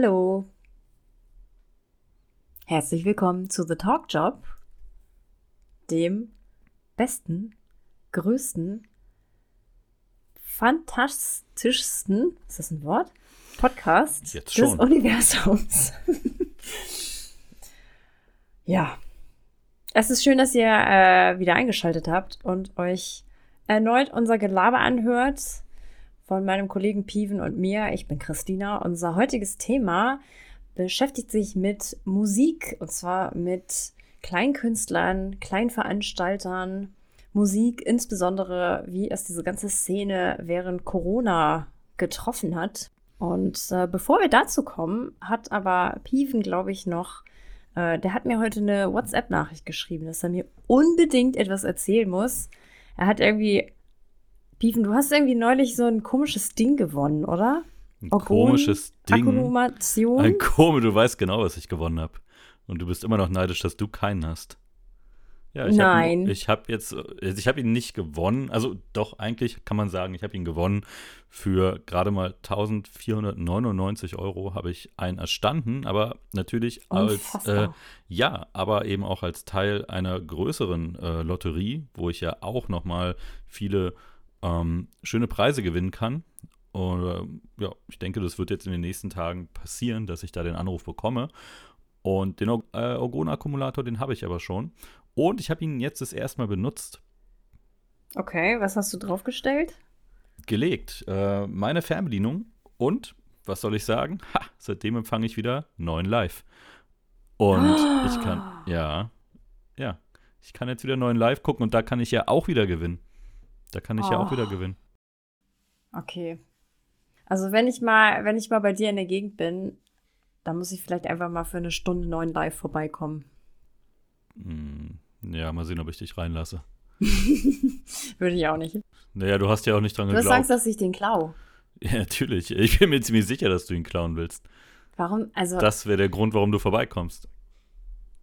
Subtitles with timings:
[0.00, 0.44] Hallo.
[2.66, 4.44] Herzlich willkommen zu The Talk Job,
[5.90, 6.30] dem
[6.96, 7.56] besten,
[8.12, 8.86] größten,
[10.40, 13.10] fantastischsten, ist das ein Wort?
[13.56, 14.78] Podcast Jetzt des schon.
[14.78, 15.92] Universums.
[18.66, 18.98] ja.
[19.94, 23.24] Es ist schön, dass ihr äh, wieder eingeschaltet habt und euch
[23.66, 25.40] erneut unser Gelaber anhört
[26.28, 27.88] von meinem Kollegen Piven und mir.
[27.94, 28.76] Ich bin Christina.
[28.76, 30.20] Unser heutiges Thema
[30.74, 33.92] beschäftigt sich mit Musik und zwar mit
[34.22, 36.94] Kleinkünstlern, Kleinveranstaltern,
[37.32, 42.90] Musik, insbesondere wie es diese ganze Szene während Corona getroffen hat.
[43.18, 47.24] Und äh, bevor wir dazu kommen, hat aber Piven, glaube ich, noch,
[47.74, 52.50] äh, der hat mir heute eine WhatsApp-Nachricht geschrieben, dass er mir unbedingt etwas erzählen muss.
[52.98, 53.72] Er hat irgendwie,
[54.58, 57.62] Piven, du hast irgendwie neulich so ein komisches Ding gewonnen, oder?
[58.02, 59.26] Ein Orgon- komisches Ding.
[59.26, 60.20] Akkumulation.
[60.24, 62.14] Ein komisch, du weißt genau, was ich gewonnen habe.
[62.66, 64.58] Und du bist immer noch neidisch, dass du keinen hast.
[65.54, 66.22] Ja, ich Nein.
[66.22, 68.50] Hab, ich habe jetzt, ich habe ihn nicht gewonnen.
[68.50, 70.82] Also doch, eigentlich kann man sagen, ich habe ihn gewonnen.
[71.30, 77.68] Für gerade mal 1499 Euro habe ich einen erstanden, aber natürlich als, äh,
[78.08, 83.16] ja, aber eben auch als Teil einer größeren äh, Lotterie, wo ich ja auch nochmal
[83.46, 83.94] viele
[84.42, 86.24] ähm, schöne Preise gewinnen kann.
[86.72, 87.04] Und
[87.58, 90.42] äh, ja, ich denke, das wird jetzt in den nächsten Tagen passieren, dass ich da
[90.42, 91.28] den Anruf bekomme.
[92.02, 94.72] Und den äh, Orgona-Akkumulator, den habe ich aber schon.
[95.14, 97.02] Und ich habe ihn jetzt das erste Mal benutzt,
[98.14, 99.74] Okay, was hast du draufgestellt?
[100.46, 101.04] gelegt.
[101.08, 102.46] Äh, meine Fernbedienung
[102.78, 103.14] und,
[103.44, 104.18] was soll ich sagen?
[104.34, 106.44] Ha, seitdem empfange ich wieder neuen Live.
[107.36, 107.74] Und
[108.06, 109.10] ich kann, ja,
[109.76, 109.98] ja,
[110.40, 113.00] ich kann jetzt wieder neuen Live gucken und da kann ich ja auch wieder gewinnen.
[113.72, 114.30] Da kann ich ja auch Oh.
[114.32, 114.76] wieder gewinnen.
[115.92, 116.38] Okay.
[117.26, 119.76] Also wenn ich mal, wenn ich mal bei dir in der Gegend bin,
[120.44, 123.24] dann muss ich vielleicht einfach mal für eine Stunde neuen Live vorbeikommen.
[124.42, 126.62] Hm, ja, mal sehen, ob ich dich reinlasse.
[128.18, 128.78] Würde ich auch nicht.
[129.14, 130.34] Naja, du hast ja auch nicht dran Du geglaubt.
[130.36, 131.34] Angst, dass ich den klau.
[131.80, 132.50] Ja, natürlich.
[132.50, 134.44] Ich bin mir ziemlich sicher, dass du ihn klauen willst.
[134.96, 135.30] Warum?
[135.34, 137.28] Also, Das wäre der Grund, warum du vorbeikommst.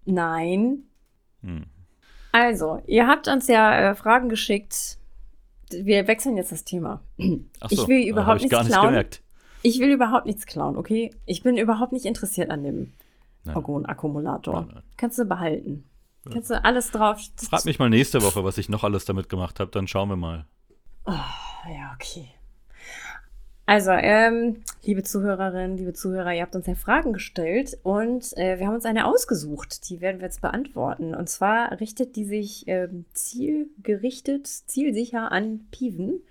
[0.04, 0.84] nein.
[1.42, 1.64] Hm.
[2.34, 4.98] Also, ihr habt uns ja äh, Fragen geschickt.
[5.72, 7.02] Wir wechseln jetzt das Thema.
[7.60, 8.88] Ach Ich so, will äh, überhaupt ich gar nichts nicht klauen.
[8.90, 9.22] gemerkt.
[9.64, 11.12] Ich will überhaupt nichts klauen, okay?
[11.26, 12.94] Ich bin überhaupt nicht interessiert an dem.
[13.54, 14.68] Orgon-Akkumulator.
[14.98, 15.86] Kannst du behalten.
[16.32, 17.20] Kannst du alles drauf.
[17.50, 20.16] Frag mich mal nächste Woche, was ich noch alles damit gemacht habe, dann schauen wir
[20.16, 20.46] mal.
[21.08, 22.28] Ja, okay.
[23.68, 28.68] Also, ähm, liebe Zuhörerinnen, liebe Zuhörer, ihr habt uns ja Fragen gestellt und äh, wir
[28.68, 29.90] haben uns eine ausgesucht.
[29.90, 31.16] Die werden wir jetzt beantworten.
[31.16, 36.22] Und zwar richtet die sich ähm, zielgerichtet, zielsicher an Piven.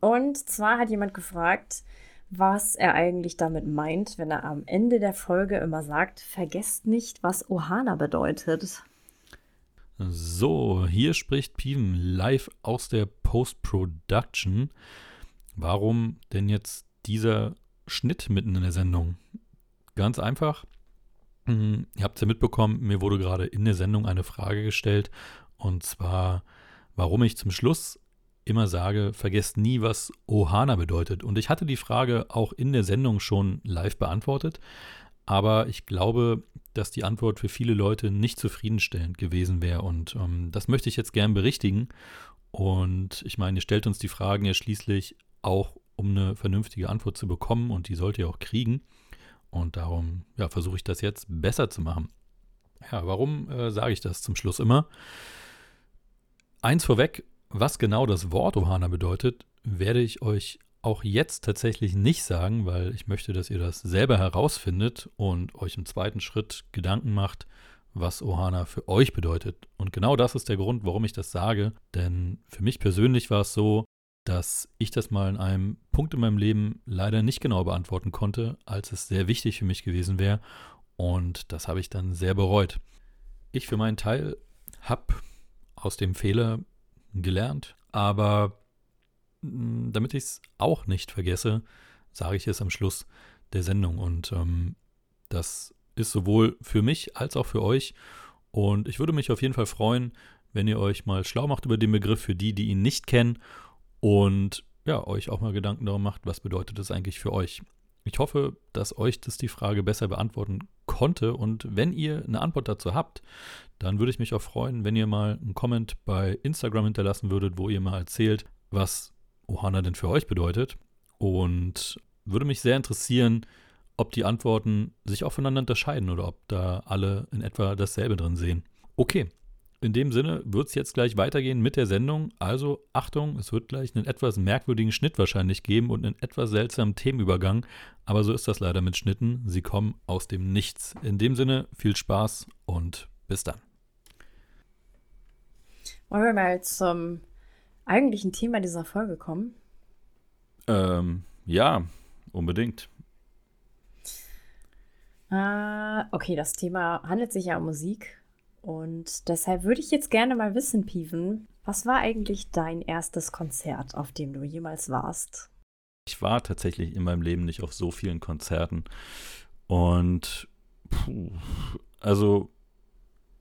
[0.00, 1.82] Und zwar hat jemand gefragt,
[2.30, 7.22] was er eigentlich damit meint, wenn er am Ende der Folge immer sagt, vergesst nicht,
[7.22, 8.82] was Ohana bedeutet.
[9.98, 14.70] So, hier spricht Piven live aus der Post-Production.
[15.56, 17.54] Warum denn jetzt dieser
[17.86, 19.16] Schnitt mitten in der Sendung?
[19.94, 20.64] Ganz einfach.
[21.46, 25.10] Hm, Ihr habt es ja mitbekommen, mir wurde gerade in der Sendung eine Frage gestellt.
[25.56, 26.42] Und zwar,
[26.96, 27.98] warum ich zum Schluss
[28.44, 31.24] immer sage, vergesst nie, was Ohana bedeutet.
[31.24, 34.60] Und ich hatte die Frage auch in der Sendung schon live beantwortet.
[35.26, 36.42] Aber ich glaube,
[36.74, 39.82] dass die Antwort für viele Leute nicht zufriedenstellend gewesen wäre.
[39.82, 41.88] Und ähm, das möchte ich jetzt gern berichtigen.
[42.50, 47.16] Und ich meine, ihr stellt uns die Fragen ja schließlich auch, um eine vernünftige Antwort
[47.16, 47.70] zu bekommen.
[47.70, 48.82] Und die sollt ihr auch kriegen.
[49.50, 52.08] Und darum ja, versuche ich das jetzt besser zu machen.
[52.90, 54.88] Ja, warum äh, sage ich das zum Schluss immer?
[56.60, 62.24] Eins vorweg, was genau das Wort Ohana bedeutet, werde ich euch auch jetzt tatsächlich nicht
[62.24, 67.14] sagen, weil ich möchte, dass ihr das selber herausfindet und euch im zweiten Schritt Gedanken
[67.14, 67.46] macht,
[67.94, 69.68] was Ohana für euch bedeutet.
[69.76, 71.72] Und genau das ist der Grund, warum ich das sage.
[71.94, 73.84] Denn für mich persönlich war es so,
[74.24, 78.56] dass ich das mal in einem Punkt in meinem Leben leider nicht genau beantworten konnte,
[78.64, 80.40] als es sehr wichtig für mich gewesen wäre.
[80.96, 82.80] Und das habe ich dann sehr bereut.
[83.52, 84.36] Ich für meinen Teil
[84.80, 85.14] habe
[85.76, 86.60] aus dem Fehler
[87.12, 88.58] gelernt, aber
[89.42, 91.62] mh, damit ich es auch nicht vergesse,
[92.12, 93.06] sage ich es am Schluss
[93.52, 93.98] der Sendung.
[93.98, 94.76] Und ähm,
[95.28, 97.94] das ist sowohl für mich als auch für euch.
[98.50, 100.12] Und ich würde mich auf jeden Fall freuen,
[100.52, 103.38] wenn ihr euch mal schlau macht über den Begriff für die, die ihn nicht kennen
[104.04, 107.62] und ja, euch auch mal Gedanken darum macht, was bedeutet das eigentlich für euch.
[108.04, 112.68] Ich hoffe, dass euch das die Frage besser beantworten konnte und wenn ihr eine Antwort
[112.68, 113.22] dazu habt,
[113.78, 117.56] dann würde ich mich auch freuen, wenn ihr mal einen Comment bei Instagram hinterlassen würdet,
[117.56, 119.14] wo ihr mal erzählt, was
[119.46, 120.76] Ohana denn für euch bedeutet
[121.16, 123.46] und würde mich sehr interessieren,
[123.96, 128.36] ob die Antworten sich auch voneinander unterscheiden oder ob da alle in etwa dasselbe drin
[128.36, 128.64] sehen.
[128.96, 129.30] Okay,
[129.84, 132.32] in dem Sinne wird es jetzt gleich weitergehen mit der Sendung.
[132.38, 136.94] Also Achtung, es wird gleich einen etwas merkwürdigen Schnitt wahrscheinlich geben und einen etwas seltsamen
[136.94, 137.66] Themenübergang.
[138.04, 139.42] Aber so ist das leider mit Schnitten.
[139.46, 140.94] Sie kommen aus dem Nichts.
[141.02, 143.60] In dem Sinne viel Spaß und bis dann.
[146.08, 147.20] Wollen wir mal zum
[147.84, 149.54] eigentlichen Thema dieser Folge kommen?
[150.66, 151.84] Ähm, ja,
[152.32, 152.88] unbedingt.
[155.30, 158.23] Äh, okay, das Thema handelt sich ja um Musik.
[158.64, 163.94] Und deshalb würde ich jetzt gerne mal wissen, Piven, was war eigentlich dein erstes Konzert,
[163.94, 165.50] auf dem du jemals warst?
[166.08, 168.84] Ich war tatsächlich in meinem Leben nicht auf so vielen Konzerten.
[169.66, 170.48] Und
[170.88, 171.32] puh,
[172.00, 172.48] also,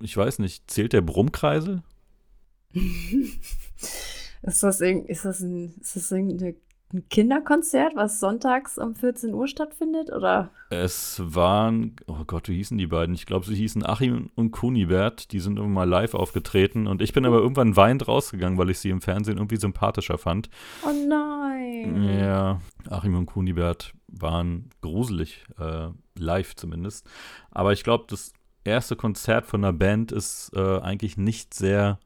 [0.02, 1.84] ich weiß nicht, zählt der Brummkreisel?
[2.74, 6.56] ist, das, ist, das ein, ist das irgendeine
[6.94, 10.52] ein Kinderkonzert, was sonntags um 14 Uhr stattfindet, oder?
[10.70, 13.16] Es waren, oh Gott, wie hießen die beiden?
[13.16, 15.32] Ich glaube, sie hießen Achim und Kunibert.
[15.32, 18.80] Die sind irgendwann mal live aufgetreten und ich bin aber irgendwann weinend rausgegangen, weil ich
[18.80, 20.50] sie im Fernsehen irgendwie sympathischer fand.
[20.86, 22.20] Oh nein.
[22.20, 27.08] Ja, Achim und Kunibert waren gruselig, äh, live zumindest.
[27.52, 32.00] Aber ich glaube, das erste Konzert von einer Band ist äh, eigentlich nicht sehr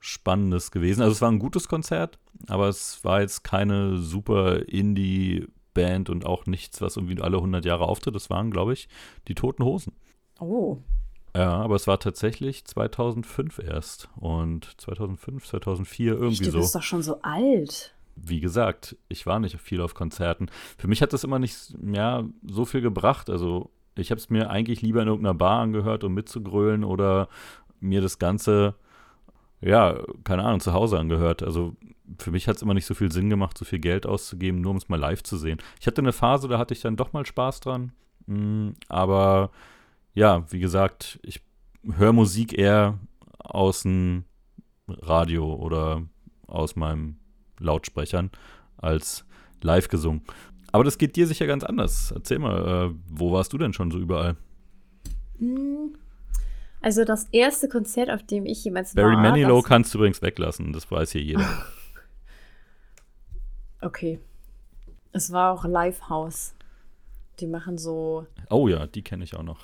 [0.00, 1.02] Spannendes gewesen.
[1.02, 6.46] Also es war ein gutes Konzert, aber es war jetzt keine super Indie-Band und auch
[6.46, 8.14] nichts, was irgendwie alle 100 Jahre auftritt.
[8.14, 8.88] Das waren, glaube ich,
[9.26, 9.92] die Toten Hosen.
[10.40, 10.78] Oh.
[11.36, 16.58] Ja, aber es war tatsächlich 2005 erst und 2005, 2004 irgendwie Stimmt, so.
[16.58, 17.94] Du bist doch schon so alt.
[18.16, 20.50] Wie gesagt, ich war nicht viel auf Konzerten.
[20.76, 23.30] Für mich hat das immer nicht ja, so viel gebracht.
[23.30, 27.28] Also ich habe es mir eigentlich lieber in irgendeiner Bar angehört, um mitzugrölen oder
[27.80, 28.74] mir das Ganze
[29.60, 31.42] ja, keine Ahnung, zu Hause angehört.
[31.42, 31.76] Also
[32.18, 34.70] für mich hat es immer nicht so viel Sinn gemacht, so viel Geld auszugeben, nur
[34.70, 35.58] um es mal live zu sehen.
[35.80, 37.92] Ich hatte eine Phase, da hatte ich dann doch mal Spaß dran.
[38.26, 39.50] Mm, aber
[40.14, 41.42] ja, wie gesagt, ich
[41.96, 42.98] höre Musik eher
[43.38, 44.24] aus dem
[44.86, 46.02] Radio oder
[46.46, 47.16] aus meinem
[47.58, 48.30] Lautsprechern
[48.76, 49.24] als
[49.62, 50.22] live gesungen.
[50.72, 52.12] Aber das geht dir sicher ganz anders.
[52.12, 54.36] Erzähl mal, äh, wo warst du denn schon so überall?
[56.80, 59.22] Also das erste Konzert, auf dem ich jemals Barry war.
[59.22, 61.48] Barry Manilow kannst du übrigens weglassen, das weiß hier jeder.
[63.82, 64.20] okay.
[65.12, 66.54] Es war auch Livehouse.
[67.40, 68.26] Die machen so.
[68.50, 69.60] Oh ja, die kenne ich auch noch.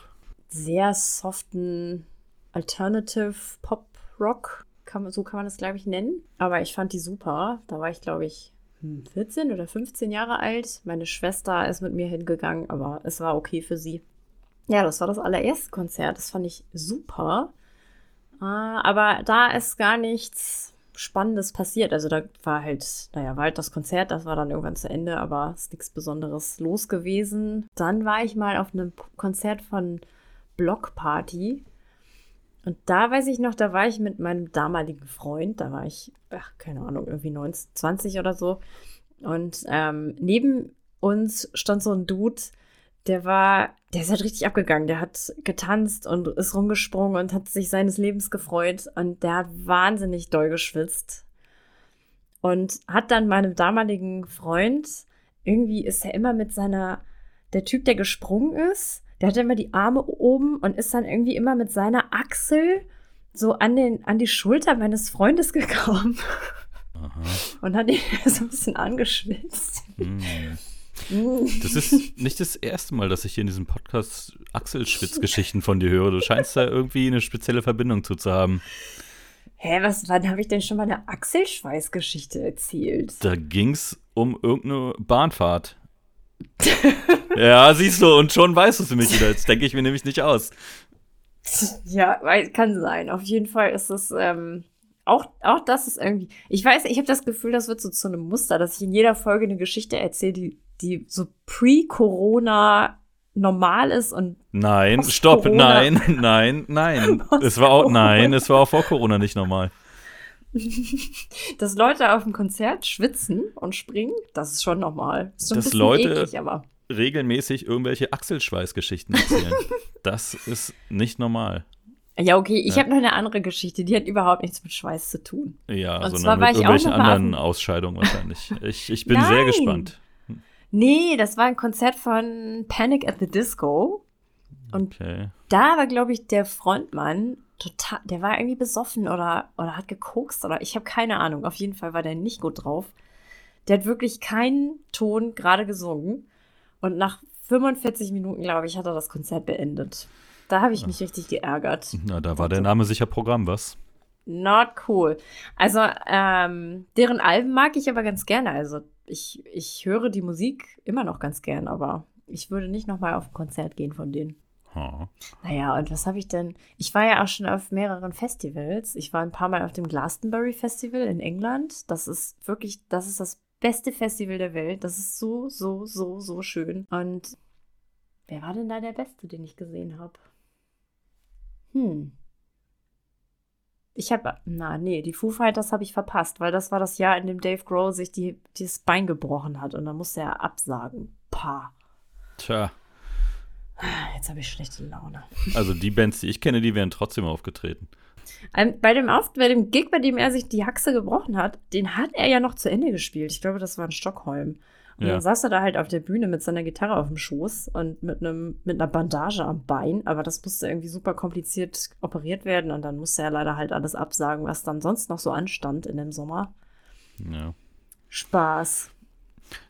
[0.49, 2.07] Sehr soften
[2.53, 3.87] Alternative Pop
[4.19, 4.65] Rock.
[4.85, 6.23] Kann, so kann man das, glaube ich, nennen.
[6.39, 7.61] Aber ich fand die super.
[7.67, 8.53] Da war ich, glaube ich,
[9.13, 10.81] 14 hm, oder 15 Jahre alt.
[10.85, 14.03] Meine Schwester ist mit mir hingegangen, aber es war okay für sie.
[14.67, 16.17] Ja, das war das allererste Konzert.
[16.17, 17.53] Das fand ich super.
[18.41, 21.93] Äh, aber da ist gar nichts Spannendes passiert.
[21.93, 22.85] Also da war halt,
[23.15, 26.61] naja, war halt das Konzert, das war dann irgendwann zu Ende, aber ist nichts Besonderes
[26.61, 27.69] los gewesen.
[27.75, 30.01] Dann war ich mal auf einem Konzert von
[30.57, 31.65] Block Party.
[32.65, 36.13] Und da weiß ich noch, da war ich mit meinem damaligen Freund, da war ich,
[36.31, 38.61] ach, keine Ahnung, irgendwie 19, 20 oder so.
[39.21, 42.41] Und ähm, neben uns stand so ein Dude,
[43.07, 44.87] der war, der ist halt richtig abgegangen.
[44.89, 48.87] Der hat getanzt und ist rumgesprungen und hat sich seines Lebens gefreut.
[48.95, 51.27] Und der hat wahnsinnig doll geschwitzt.
[52.41, 54.89] Und hat dann meinem damaligen Freund,
[55.45, 57.01] irgendwie ist er immer mit seiner,
[57.53, 61.37] der Typ, der gesprungen ist, der hat immer die Arme oben und ist dann irgendwie
[61.37, 62.83] immer mit seiner Achsel
[63.33, 66.19] so an, den, an die Schulter meines Freundes gekommen.
[66.95, 67.23] Aha.
[67.63, 69.85] Und hat ihn so ein bisschen angeschwitzt.
[69.97, 70.19] Mm.
[71.63, 75.91] Das ist nicht das erste Mal, dass ich hier in diesem Podcast Achselschwitz-Geschichten von dir
[75.91, 76.11] höre.
[76.11, 78.63] Du scheinst da irgendwie eine spezielle Verbindung zu, zu haben.
[79.57, 83.15] Hä, was, wann habe ich denn schon mal eine Achselschweißgeschichte erzählt?
[83.21, 85.77] Da ging es um irgendeine Bahnfahrt.
[87.37, 89.29] ja, siehst du, und schon weißt du es nämlich wieder.
[89.29, 90.51] Jetzt denke ich mir nämlich nicht aus.
[91.85, 92.21] Ja,
[92.53, 93.11] kann sein.
[93.11, 94.65] Auf jeden Fall ist es, ähm,
[95.05, 98.09] auch, auch das ist irgendwie, ich weiß, ich habe das Gefühl, das wird so zu
[98.09, 102.99] einem Muster, dass ich in jeder Folge eine Geschichte erzähle, die die so pre-Corona
[103.35, 107.23] normal ist und Nein, stopp, nein, nein, nein.
[107.43, 109.71] es war auch nein, es war auch vor Corona nicht normal.
[111.59, 115.33] Dass Leute auf dem Konzert schwitzen und springen, das ist schon normal.
[115.37, 116.41] Ist Dass Leute eklig,
[116.93, 119.53] regelmäßig irgendwelche Achselschweißgeschichten erzählen.
[120.05, 121.65] das ist nicht normal.
[122.17, 122.83] Ja, okay, ich ja.
[122.83, 125.59] habe noch eine andere Geschichte, die hat überhaupt nichts mit Schweiß zu tun.
[125.69, 128.53] Ja, und sondern mit irgendwelchen anderen Ausscheidungen wahrscheinlich.
[128.63, 129.27] Ich, ich bin Nein.
[129.27, 130.01] sehr gespannt.
[130.75, 134.05] Nee, das war ein Konzert von Panic at the Disco.
[134.73, 135.29] Und okay.
[135.49, 140.45] da war, glaube ich, der Frontmann total, der war irgendwie besoffen oder, oder hat gekokst
[140.45, 141.45] oder ich habe keine Ahnung.
[141.45, 142.87] Auf jeden Fall war der nicht gut drauf.
[143.69, 146.27] Der hat wirklich keinen Ton gerade gesungen.
[146.81, 150.09] Und nach 45 Minuten, glaube ich, hat er das Konzert beendet.
[150.49, 151.97] Da habe ich mich richtig geärgert.
[152.05, 153.79] Na, da war der Name sicher Programm, was?
[154.27, 155.19] Not cool.
[155.55, 158.51] Also, ähm, deren Alben mag ich aber ganz gerne.
[158.51, 163.15] Also, ich, ich höre die Musik immer noch ganz gern, aber ich würde nicht nochmal
[163.15, 164.37] auf ein Konzert gehen von denen.
[164.75, 165.07] Oh.
[165.45, 166.55] Naja, und was habe ich denn?
[166.79, 168.97] Ich war ja auch schon auf mehreren Festivals.
[168.97, 171.91] Ich war ein paar Mal auf dem Glastonbury Festival in England.
[171.91, 174.83] Das ist wirklich, das ist das beste Festival der Welt.
[174.83, 176.87] Das ist so, so, so, so schön.
[176.91, 177.39] Und
[178.27, 180.15] wer war denn da der Beste, den ich gesehen habe?
[181.73, 182.13] Hm.
[183.95, 187.17] Ich habe, na nee, die Foo Fighters habe ich verpasst, weil das war das Jahr,
[187.17, 191.17] in dem Dave Grohl sich die, das Bein gebrochen hat und dann musste er absagen.
[191.31, 191.73] Pah.
[192.37, 192.73] Tja.
[194.17, 195.25] Jetzt habe ich schlechte Laune.
[195.55, 197.89] Also die Bands, die ich kenne, die wären trotzdem aufgetreten.
[198.57, 201.59] Ähm, bei, dem Auf bei dem Gig, bei dem er sich die Haxe gebrochen hat,
[201.73, 203.33] den hat er ja noch zu Ende gespielt.
[203.33, 204.59] Ich glaube, das war in Stockholm.
[204.99, 205.13] Und Ja.
[205.15, 208.03] dann saß er da halt auf der Bühne mit seiner Gitarre auf dem Schoß und
[208.03, 212.71] mit einem mit einer Bandage am Bein, aber das musste irgendwie super kompliziert operiert werden
[212.71, 215.97] und dann musste er leider halt alles absagen, was dann sonst noch so anstand in
[215.97, 216.55] dem Sommer.
[217.19, 217.55] Ja.
[218.09, 218.91] Spaß.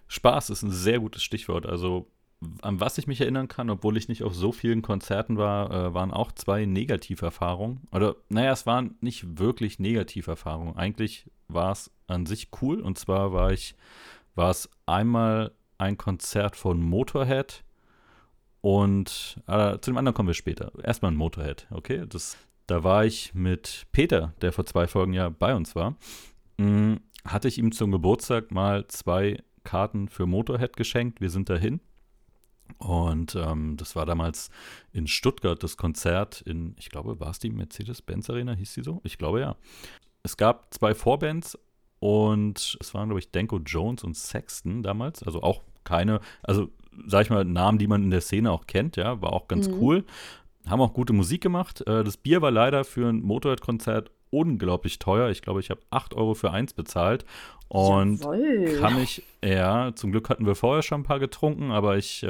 [0.09, 1.67] Spaß ist ein sehr gutes Stichwort.
[1.67, 2.09] Also
[2.61, 5.95] an was ich mich erinnern kann, obwohl ich nicht auf so vielen Konzerten war, äh,
[5.95, 7.81] waren auch zwei Negativerfahrungen.
[7.91, 10.77] Oder, naja, es waren nicht wirklich Negativerfahrungen.
[10.77, 12.81] Eigentlich war es an sich cool.
[12.81, 13.77] Und zwar war ich,
[14.35, 17.65] war es einmal ein Konzert von Motorhead
[18.61, 20.73] und äh, zu dem anderen kommen wir später.
[20.83, 22.07] Erstmal ein Motorhead, okay?
[22.09, 22.37] Das,
[22.67, 25.97] da war ich mit Peter, der vor zwei Folgen ja bei uns war.
[26.57, 26.95] Mm,
[27.27, 31.21] hatte ich ihm zum Geburtstag mal zwei Karten für Motorhead geschenkt.
[31.21, 31.81] Wir sind dahin.
[32.79, 34.51] Und ähm, das war damals
[34.93, 39.01] in Stuttgart das Konzert in, ich glaube, war es die Mercedes-Benz Arena, hieß sie so?
[39.05, 39.57] Ich glaube ja.
[40.23, 41.59] Es gab zwei Vorbands
[42.05, 45.23] und es waren, glaube ich, Danko Jones und Sexton damals.
[45.23, 46.69] Also auch keine, also
[47.07, 49.69] sag ich mal, Namen, die man in der Szene auch kennt, ja, war auch ganz
[49.69, 49.75] Mhm.
[49.81, 50.05] cool.
[50.69, 51.81] Haben auch gute Musik gemacht.
[51.87, 55.31] Äh, das Bier war leider für ein Motorhead-Konzert unglaublich teuer.
[55.31, 57.25] Ich glaube, ich habe 8 Euro für eins bezahlt.
[57.69, 58.77] Und Jawohl.
[58.81, 62.29] kann ich, ja, zum Glück hatten wir vorher schon ein paar getrunken, aber ich äh,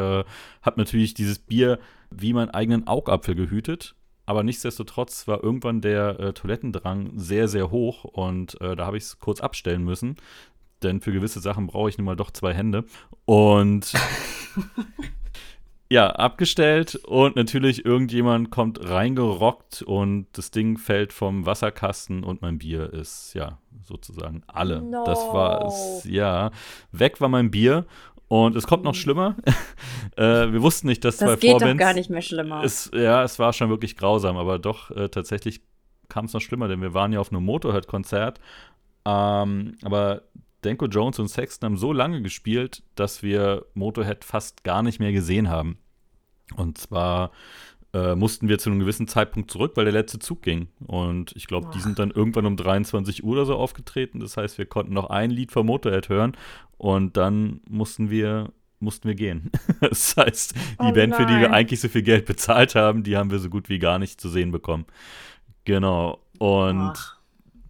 [0.63, 3.97] habe natürlich dieses Bier wie meinen eigenen Augapfel gehütet.
[4.27, 9.05] Aber nichtsdestotrotz war irgendwann der äh, Toilettendrang sehr, sehr hoch und äh, da habe ich
[9.05, 10.17] es kurz abstellen müssen.
[10.83, 12.85] Denn für gewisse Sachen brauche ich nun mal doch zwei Hände.
[13.25, 13.93] Und
[15.91, 22.59] ja, abgestellt und natürlich irgendjemand kommt reingerockt und das Ding fällt vom Wasserkasten und mein
[22.59, 24.83] Bier ist, ja, sozusagen alle.
[24.83, 25.05] No.
[25.05, 26.51] Das war es, ja.
[26.93, 27.87] Weg war mein Bier
[28.35, 29.37] und es kommt noch schlimmer.
[30.17, 31.79] äh, wir wussten nicht, dass zwei das geht doch Vorbands.
[31.79, 32.65] gar nicht mehr schlimmer.
[32.65, 35.61] Es, ja, es war schon wirklich grausam, aber doch äh, tatsächlich
[36.09, 38.41] kam es noch schlimmer, denn wir waren ja auf einem Motorhead-Konzert.
[39.07, 40.23] Ähm, aber
[40.65, 45.13] Denko Jones und Sexton haben so lange gespielt, dass wir Motorhead fast gar nicht mehr
[45.13, 45.79] gesehen haben.
[46.57, 47.31] Und zwar
[47.95, 50.67] äh, mussten wir zu einem gewissen Zeitpunkt zurück, weil der letzte Zug ging.
[50.85, 54.19] Und ich glaube, die sind dann irgendwann um 23 Uhr oder so aufgetreten.
[54.19, 56.37] Das heißt, wir konnten noch ein Lied von Motorhead hören
[56.77, 59.51] und dann mussten wir mussten wir gehen.
[59.81, 61.55] Das heißt, die Oh Band, für die wir nein.
[61.55, 64.29] eigentlich so viel Geld bezahlt haben, die haben wir so gut wie gar nicht zu
[64.29, 64.87] sehen bekommen.
[65.65, 66.21] Genau.
[66.39, 67.19] Und Ach.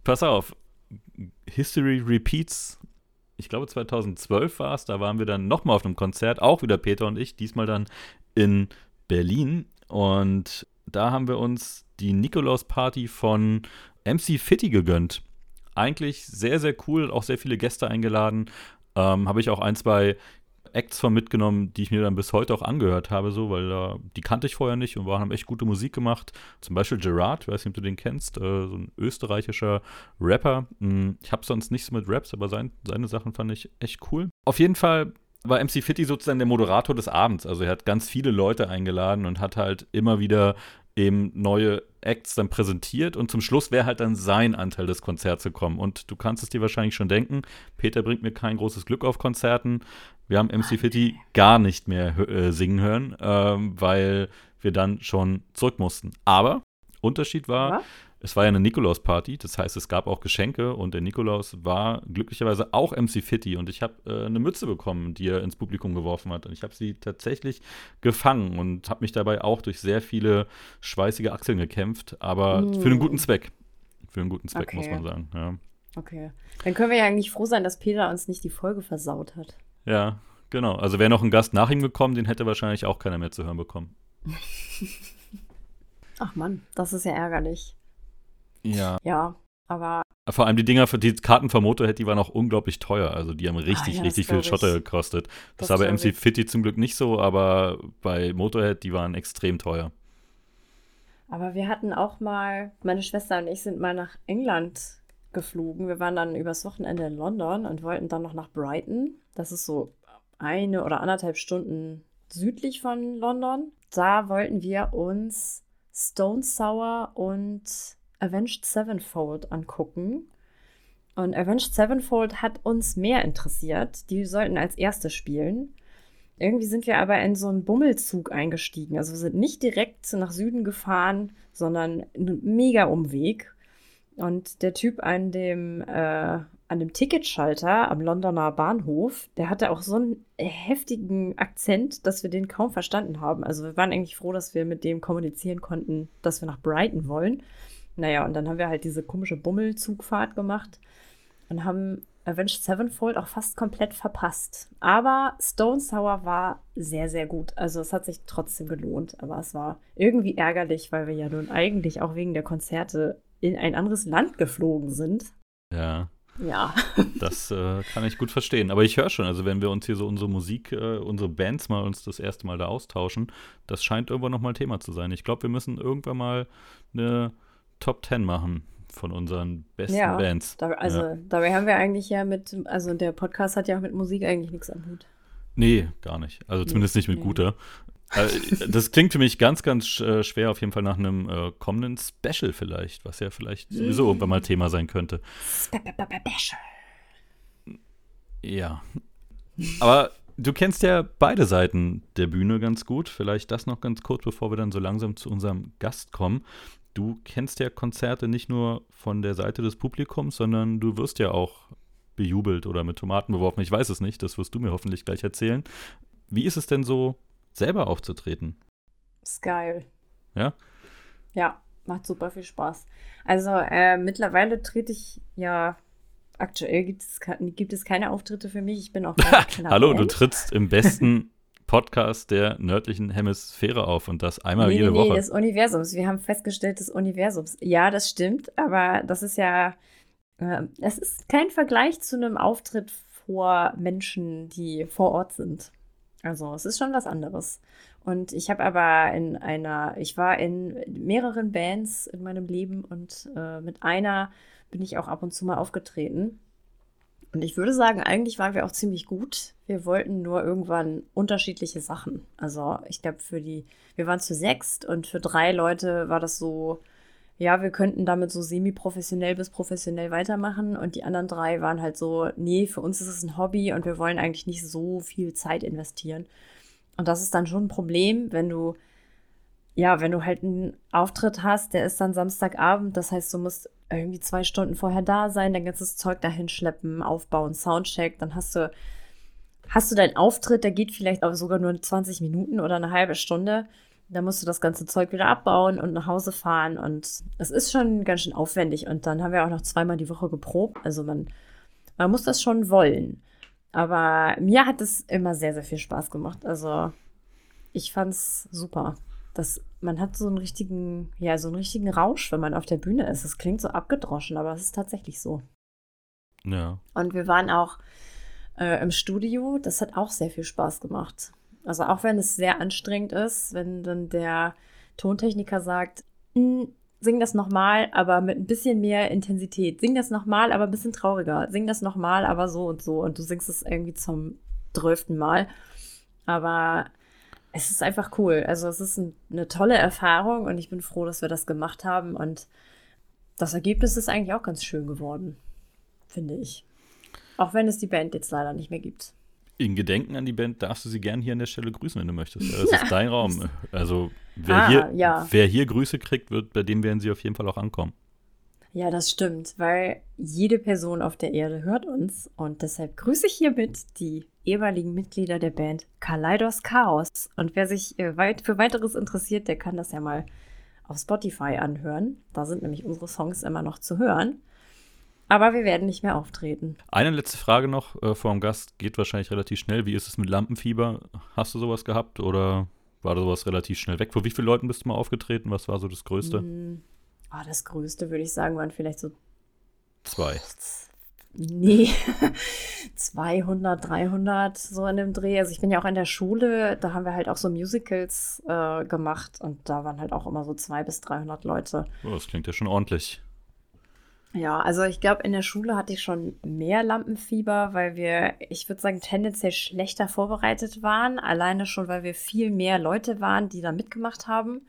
[0.03, 0.55] pass auf,
[1.47, 2.79] History Repeats.
[3.37, 6.77] Ich glaube 2012 war es, da waren wir dann nochmal auf einem Konzert, auch wieder
[6.77, 7.85] Peter und ich, diesmal dann
[8.33, 8.69] in
[9.07, 9.65] Berlin.
[9.87, 13.63] Und da haben wir uns die Nikolaus-Party von
[14.05, 15.21] MC Fitty gegönnt.
[15.73, 18.49] Eigentlich sehr, sehr cool, auch sehr viele Gäste eingeladen.
[18.95, 20.15] Ähm, habe ich auch ein, zwei
[20.75, 23.95] Acts von mitgenommen, die ich mir dann bis heute auch angehört habe, so, weil äh,
[24.15, 26.33] die kannte ich vorher nicht und waren, haben echt gute Musik gemacht.
[26.59, 29.81] Zum Beispiel Gerard, weiß nicht, ob du den kennst, äh, so ein österreichischer
[30.19, 30.67] Rapper.
[30.79, 34.29] Hm, ich habe sonst nichts mit Raps, aber sein, seine Sachen fand ich echt cool.
[34.43, 35.13] Auf jeden Fall
[35.49, 37.45] war MC Fitty sozusagen der Moderator des Abends.
[37.45, 40.55] Also er hat ganz viele Leute eingeladen und hat halt immer wieder
[40.95, 45.43] eben neue Acts dann präsentiert und zum Schluss wäre halt dann sein Anteil des Konzerts
[45.43, 45.79] gekommen.
[45.79, 47.41] Und du kannst es dir wahrscheinlich schon denken,
[47.77, 49.81] Peter bringt mir kein großes Glück auf Konzerten.
[50.27, 54.29] Wir haben MC Fitty gar nicht mehr äh, singen hören, ähm, weil
[54.61, 56.11] wir dann schon zurück mussten.
[56.23, 56.61] Aber
[57.01, 57.83] Unterschied war, Aber?
[58.19, 62.01] Es war ja eine Nikolaus-Party, das heißt, es gab auch Geschenke und der Nikolaus war
[62.11, 65.93] glücklicherweise auch MC Fitty und ich habe äh, eine Mütze bekommen, die er ins Publikum
[65.93, 67.61] geworfen hat und ich habe sie tatsächlich
[68.01, 70.47] gefangen und habe mich dabei auch durch sehr viele
[70.81, 72.73] schweißige Achseln gekämpft, aber Mm.
[72.81, 73.51] für einen guten Zweck.
[74.09, 74.77] Für einen guten Zweck, Okay.
[74.77, 75.29] muss man sagen.
[75.33, 75.55] Ja.
[75.97, 76.31] Okay.
[76.63, 79.55] Dann können wir ja eigentlich froh sein, dass Peter uns nicht die Folge versaut hat.
[79.85, 80.19] ja,
[80.49, 80.75] genau.
[80.75, 83.43] Also wäre noch ein Gast nach ihm gekommen, den hätte wahrscheinlich auch keiner mehr zu
[83.43, 83.95] hören bekommen.
[86.19, 87.74] Ach Mann, das ist ja ärgerlich.
[88.65, 88.97] Ja.
[89.03, 89.35] Ja.
[89.67, 93.11] Aber vor allem die Dinger, für die Karten für Motorhead, die waren auch unglaublich teuer.
[93.11, 95.27] Also die haben richtig, Ah, ja, richtig viel Schotter gekostet.
[95.57, 96.15] Das, Das war bei MC ich.
[96.15, 99.91] Fitty zum Glück nicht so, aber bei Motorhead, die waren extrem teuer.
[101.27, 104.79] Aber wir hatten auch mal, meine Schwester und ich sind mal nach England
[105.33, 105.87] geflogen.
[105.87, 109.15] Wir waren dann übers Wochenende in London und wollten dann noch nach Brighton.
[109.33, 109.93] Das ist so
[110.37, 113.71] eine oder anderthalb Stunden südlich von London.
[113.91, 117.63] Da wollten wir uns Stone Sour und
[118.19, 120.27] Avenged Sevenfold angucken.
[121.15, 124.09] Und Avenged Sevenfold hat uns mehr interessiert.
[124.09, 125.73] Die sollten als erste spielen.
[126.37, 128.97] Irgendwie sind wir aber in so einen Bummelzug eingestiegen.
[128.97, 133.55] Also wir sind nicht direkt nach Süden gefahren, sondern einen mega Umweg.
[134.17, 139.81] Und der Typ an dem, äh, an dem Ticketschalter am Londoner Bahnhof, der hatte auch
[139.81, 143.43] so einen heftigen Akzent, dass wir den kaum verstanden haben.
[143.43, 147.07] Also wir waren eigentlich froh, dass wir mit dem kommunizieren konnten, dass wir nach Brighton
[147.07, 147.43] wollen.
[147.95, 150.79] Naja, und dann haben wir halt diese komische Bummelzugfahrt gemacht
[151.49, 154.69] und haben Avenged Sevenfold auch fast komplett verpasst.
[154.79, 157.53] Aber Stone Sour war sehr, sehr gut.
[157.55, 159.21] Also es hat sich trotzdem gelohnt.
[159.21, 163.55] Aber es war irgendwie ärgerlich, weil wir ja nun eigentlich auch wegen der Konzerte in
[163.55, 165.25] ein anderes Land geflogen sind.
[165.71, 166.09] Ja,
[166.39, 166.73] Ja.
[167.19, 168.71] das äh, kann ich gut verstehen.
[168.71, 171.69] Aber ich höre schon, also wenn wir uns hier so unsere Musik, äh, unsere Bands
[171.69, 173.31] mal uns das erste Mal da austauschen,
[173.67, 175.11] das scheint irgendwann nochmal Thema zu sein.
[175.11, 176.47] Ich glaube, wir müssen irgendwann mal
[176.93, 177.33] eine
[177.79, 180.57] Top 10 machen von unseren besten Ja, Bands.
[180.57, 181.17] Da, also Ja.
[181.27, 184.51] dabei haben wir eigentlich ja mit, also der Podcast hat ja auch mit Musik eigentlich
[184.51, 185.05] nichts am Hut.
[185.55, 186.41] Nee, gar nicht.
[186.49, 187.23] Also zumindest nicht mit nee.
[187.23, 187.55] guter.
[188.13, 188.27] Äh,
[188.67, 191.97] das klingt für mich ganz, ganz äh, schwer, auf jeden Fall nach einem äh, kommenden
[191.97, 195.21] Special vielleicht, was ja vielleicht sowieso irgendwann mal Thema sein könnte.
[198.43, 198.83] Ja.
[199.79, 203.09] Aber du kennst ja beide Seiten der Bühne ganz gut.
[203.09, 206.43] Vielleicht das noch ganz kurz, bevor wir dann so langsam zu unserem Gast kommen.
[206.95, 211.29] Du kennst ja Konzerte nicht nur von der Seite des Publikums, sondern du wirst ja
[211.29, 211.69] auch
[212.15, 213.59] bejubelt oder mit Tomaten beworfen.
[213.59, 215.65] Ich weiß es nicht, das wirst du mir hoffentlich gleich erzählen.
[216.29, 217.15] Wie ist es denn so,
[217.51, 218.55] selber aufzutreten?
[219.21, 219.85] Ist geil.
[220.35, 220.53] Ja?
[221.33, 222.85] Ja, macht super viel Spaß.
[223.25, 225.75] Also äh, mittlerweile trete ich ja,
[226.37, 227.19] aktuell gibt es,
[227.57, 228.79] gibt es keine Auftritte für mich.
[228.79, 229.17] Ich bin auch
[229.65, 230.11] Hallo, du Band.
[230.11, 231.29] trittst im besten
[231.75, 235.17] Podcast der nördlichen Hemisphäre auf und das einmal nee, jede nee, nee, Woche.
[235.17, 235.93] des Universums.
[235.93, 237.57] Wir haben festgestellt, des Universums.
[237.59, 239.75] Ja, das stimmt, aber das ist ja,
[240.37, 242.93] äh, es ist kein Vergleich zu einem Auftritt
[243.25, 245.73] vor Menschen, die vor Ort sind.
[246.23, 247.59] Also es ist schon was anderes.
[248.05, 253.29] Und ich habe aber in einer, ich war in mehreren Bands in meinem Leben und
[253.35, 254.31] äh, mit einer
[254.71, 256.39] bin ich auch ab und zu mal aufgetreten.
[257.35, 259.55] Und ich würde sagen, eigentlich waren wir auch ziemlich gut.
[259.67, 262.25] Wir wollten nur irgendwann unterschiedliche Sachen.
[262.37, 263.65] Also ich glaube, für die,
[263.97, 266.79] wir waren zu sechst und für drei Leute war das so,
[267.37, 270.77] ja, wir könnten damit so semi-professionell bis professionell weitermachen.
[270.77, 273.83] Und die anderen drei waren halt so, nee, für uns ist es ein Hobby und
[273.83, 276.27] wir wollen eigentlich nicht so viel Zeit investieren.
[276.95, 278.77] Und das ist dann schon ein Problem, wenn du,
[279.73, 283.69] ja, wenn du halt einen Auftritt hast, der ist dann Samstagabend, das heißt, du musst
[283.91, 288.55] irgendwie zwei Stunden vorher da sein, dein ganzes Zeug dahin schleppen, aufbauen, Soundcheck, dann hast
[288.55, 288.71] du,
[289.69, 293.15] hast du deinen Auftritt, der geht vielleicht auch sogar nur 20 Minuten oder eine halbe
[293.15, 293.67] Stunde.
[294.07, 296.77] Dann musst du das ganze Zeug wieder abbauen und nach Hause fahren.
[296.77, 298.85] Und es ist schon ganz schön aufwendig.
[298.87, 300.77] Und dann haben wir auch noch zweimal die Woche geprobt.
[300.83, 301.27] Also man,
[301.97, 303.23] man muss das schon wollen.
[303.71, 306.45] Aber mir hat es immer sehr, sehr viel Spaß gemacht.
[306.45, 306.93] Also
[307.73, 308.95] ich fand's super.
[309.35, 312.77] Das, man hat so einen richtigen, ja, so einen richtigen Rausch, wenn man auf der
[312.77, 313.25] Bühne ist.
[313.25, 315.41] Es klingt so abgedroschen, aber es ist tatsächlich so.
[316.43, 316.79] Ja.
[316.93, 317.77] Und wir waren auch
[318.57, 319.59] äh, im Studio.
[319.61, 321.33] Das hat auch sehr viel Spaß gemacht.
[321.65, 324.55] Also auch wenn es sehr anstrengend ist, wenn dann der
[324.97, 326.63] Tontechniker sagt, "Mm,
[327.01, 329.81] sing das nochmal, aber mit ein bisschen mehr Intensität.
[329.81, 331.47] Sing das nochmal, aber ein bisschen trauriger.
[331.51, 333.01] Sing das nochmal, aber so und so.
[333.01, 334.39] Und du singst es irgendwie zum
[334.73, 335.47] zwölften Mal.
[336.25, 336.85] Aber
[337.55, 338.43] es ist einfach cool.
[338.45, 341.85] Also es ist ein, eine tolle Erfahrung und ich bin froh, dass wir das gemacht
[341.85, 342.15] haben.
[342.15, 342.47] Und
[343.37, 345.37] das Ergebnis ist eigentlich auch ganz schön geworden,
[346.07, 346.65] finde ich.
[347.37, 349.13] Auch wenn es die Band jetzt leider nicht mehr gibt.
[349.57, 352.07] In Gedenken an die Band darfst du sie gern hier an der Stelle grüßen, wenn
[352.07, 352.45] du möchtest.
[352.51, 353.49] Ja, Das ist dein Raum.
[353.71, 355.27] Also wer, Ah, hier, ja.
[355.31, 357.93] wer hier Grüße kriegt, wird, bei dem werden sie auf jeden Fall auch ankommen.
[358.73, 363.33] Ja, das stimmt, weil jede Person auf der Erde hört uns und deshalb grüße ich
[363.33, 367.29] hiermit die ehemaligen Mitglieder der Band Kaleidos Chaos.
[367.35, 370.25] Und wer sich äh, weit für weiteres interessiert, der kann das ja mal
[370.87, 372.17] auf Spotify anhören.
[372.33, 374.41] Da sind nämlich unsere Songs immer noch zu hören.
[375.27, 376.77] Aber wir werden nicht mehr auftreten.
[376.91, 379.85] Eine letzte Frage noch äh, vor dem Gast, geht wahrscheinlich relativ schnell.
[379.87, 380.99] Wie ist es mit Lampenfieber?
[381.35, 382.67] Hast du sowas gehabt oder
[383.01, 384.13] war sowas relativ schnell weg?
[384.13, 385.49] Vor wie vielen Leuten bist du mal aufgetreten?
[385.49, 386.41] Was war so das Größte?
[386.41, 386.81] Mm,
[387.31, 389.11] ah, das Größte, würde ich sagen, waren vielleicht so
[390.05, 390.39] Zwei.
[391.37, 391.89] Nee,
[392.95, 395.39] 200, 300 so in dem Dreh.
[395.39, 398.41] Also ich bin ja auch in der Schule, da haben wir halt auch so Musicals
[398.47, 401.85] äh, gemacht und da waren halt auch immer so 200 bis 300 Leute.
[402.03, 403.21] Oh, das klingt ja schon ordentlich.
[404.35, 408.67] Ja, also ich glaube, in der Schule hatte ich schon mehr Lampenfieber, weil wir, ich
[408.67, 411.19] würde sagen, tendenziell schlechter vorbereitet waren.
[411.19, 414.67] Alleine schon, weil wir viel mehr Leute waren, die da mitgemacht haben.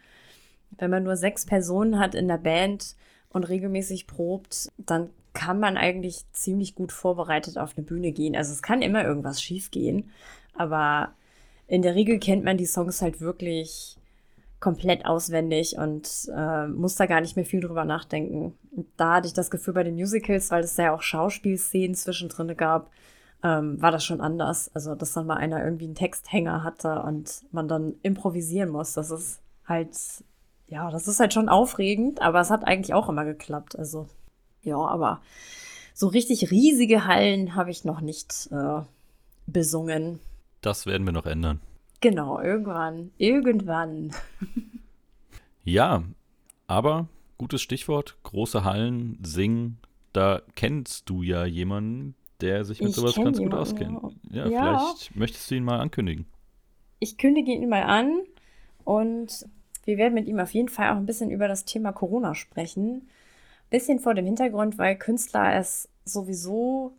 [0.70, 2.94] Wenn man nur sechs Personen hat in der Band
[3.30, 8.34] und regelmäßig probt, dann kann man eigentlich ziemlich gut vorbereitet auf eine Bühne gehen.
[8.34, 10.10] Also es kann immer irgendwas schief gehen,
[10.54, 11.12] aber
[11.66, 13.98] in der Regel kennt man die Songs halt wirklich
[14.60, 18.54] komplett auswendig und äh, muss da gar nicht mehr viel drüber nachdenken.
[18.70, 22.56] Und da hatte ich das Gefühl bei den Musicals, weil es ja auch Schauspielszenen zwischendrin
[22.56, 22.90] gab,
[23.44, 24.70] ähm, war das schon anders.
[24.74, 28.94] Also, dass dann mal einer irgendwie einen Texthänger hatte und man dann improvisieren muss.
[28.94, 29.94] Das ist halt,
[30.68, 33.78] ja, das ist halt schon aufregend, aber es hat eigentlich auch immer geklappt.
[33.78, 34.08] Also,
[34.66, 35.22] ja, aber
[35.94, 38.82] so richtig riesige Hallen habe ich noch nicht äh,
[39.46, 40.20] besungen.
[40.60, 41.60] Das werden wir noch ändern.
[42.00, 43.12] Genau, irgendwann.
[43.16, 44.10] Irgendwann.
[45.64, 46.02] ja,
[46.66, 49.78] aber gutes Stichwort, große Hallen, singen.
[50.12, 54.00] Da kennst du ja jemanden, der sich mit ich sowas ganz jemanden, gut auskennt.
[54.30, 56.26] Ja, ja, vielleicht möchtest du ihn mal ankündigen.
[56.98, 58.20] Ich kündige ihn mal an
[58.84, 59.46] und
[59.84, 63.08] wir werden mit ihm auf jeden Fall auch ein bisschen über das Thema Corona sprechen.
[63.70, 66.92] Bisschen vor dem Hintergrund, weil Künstler es sowieso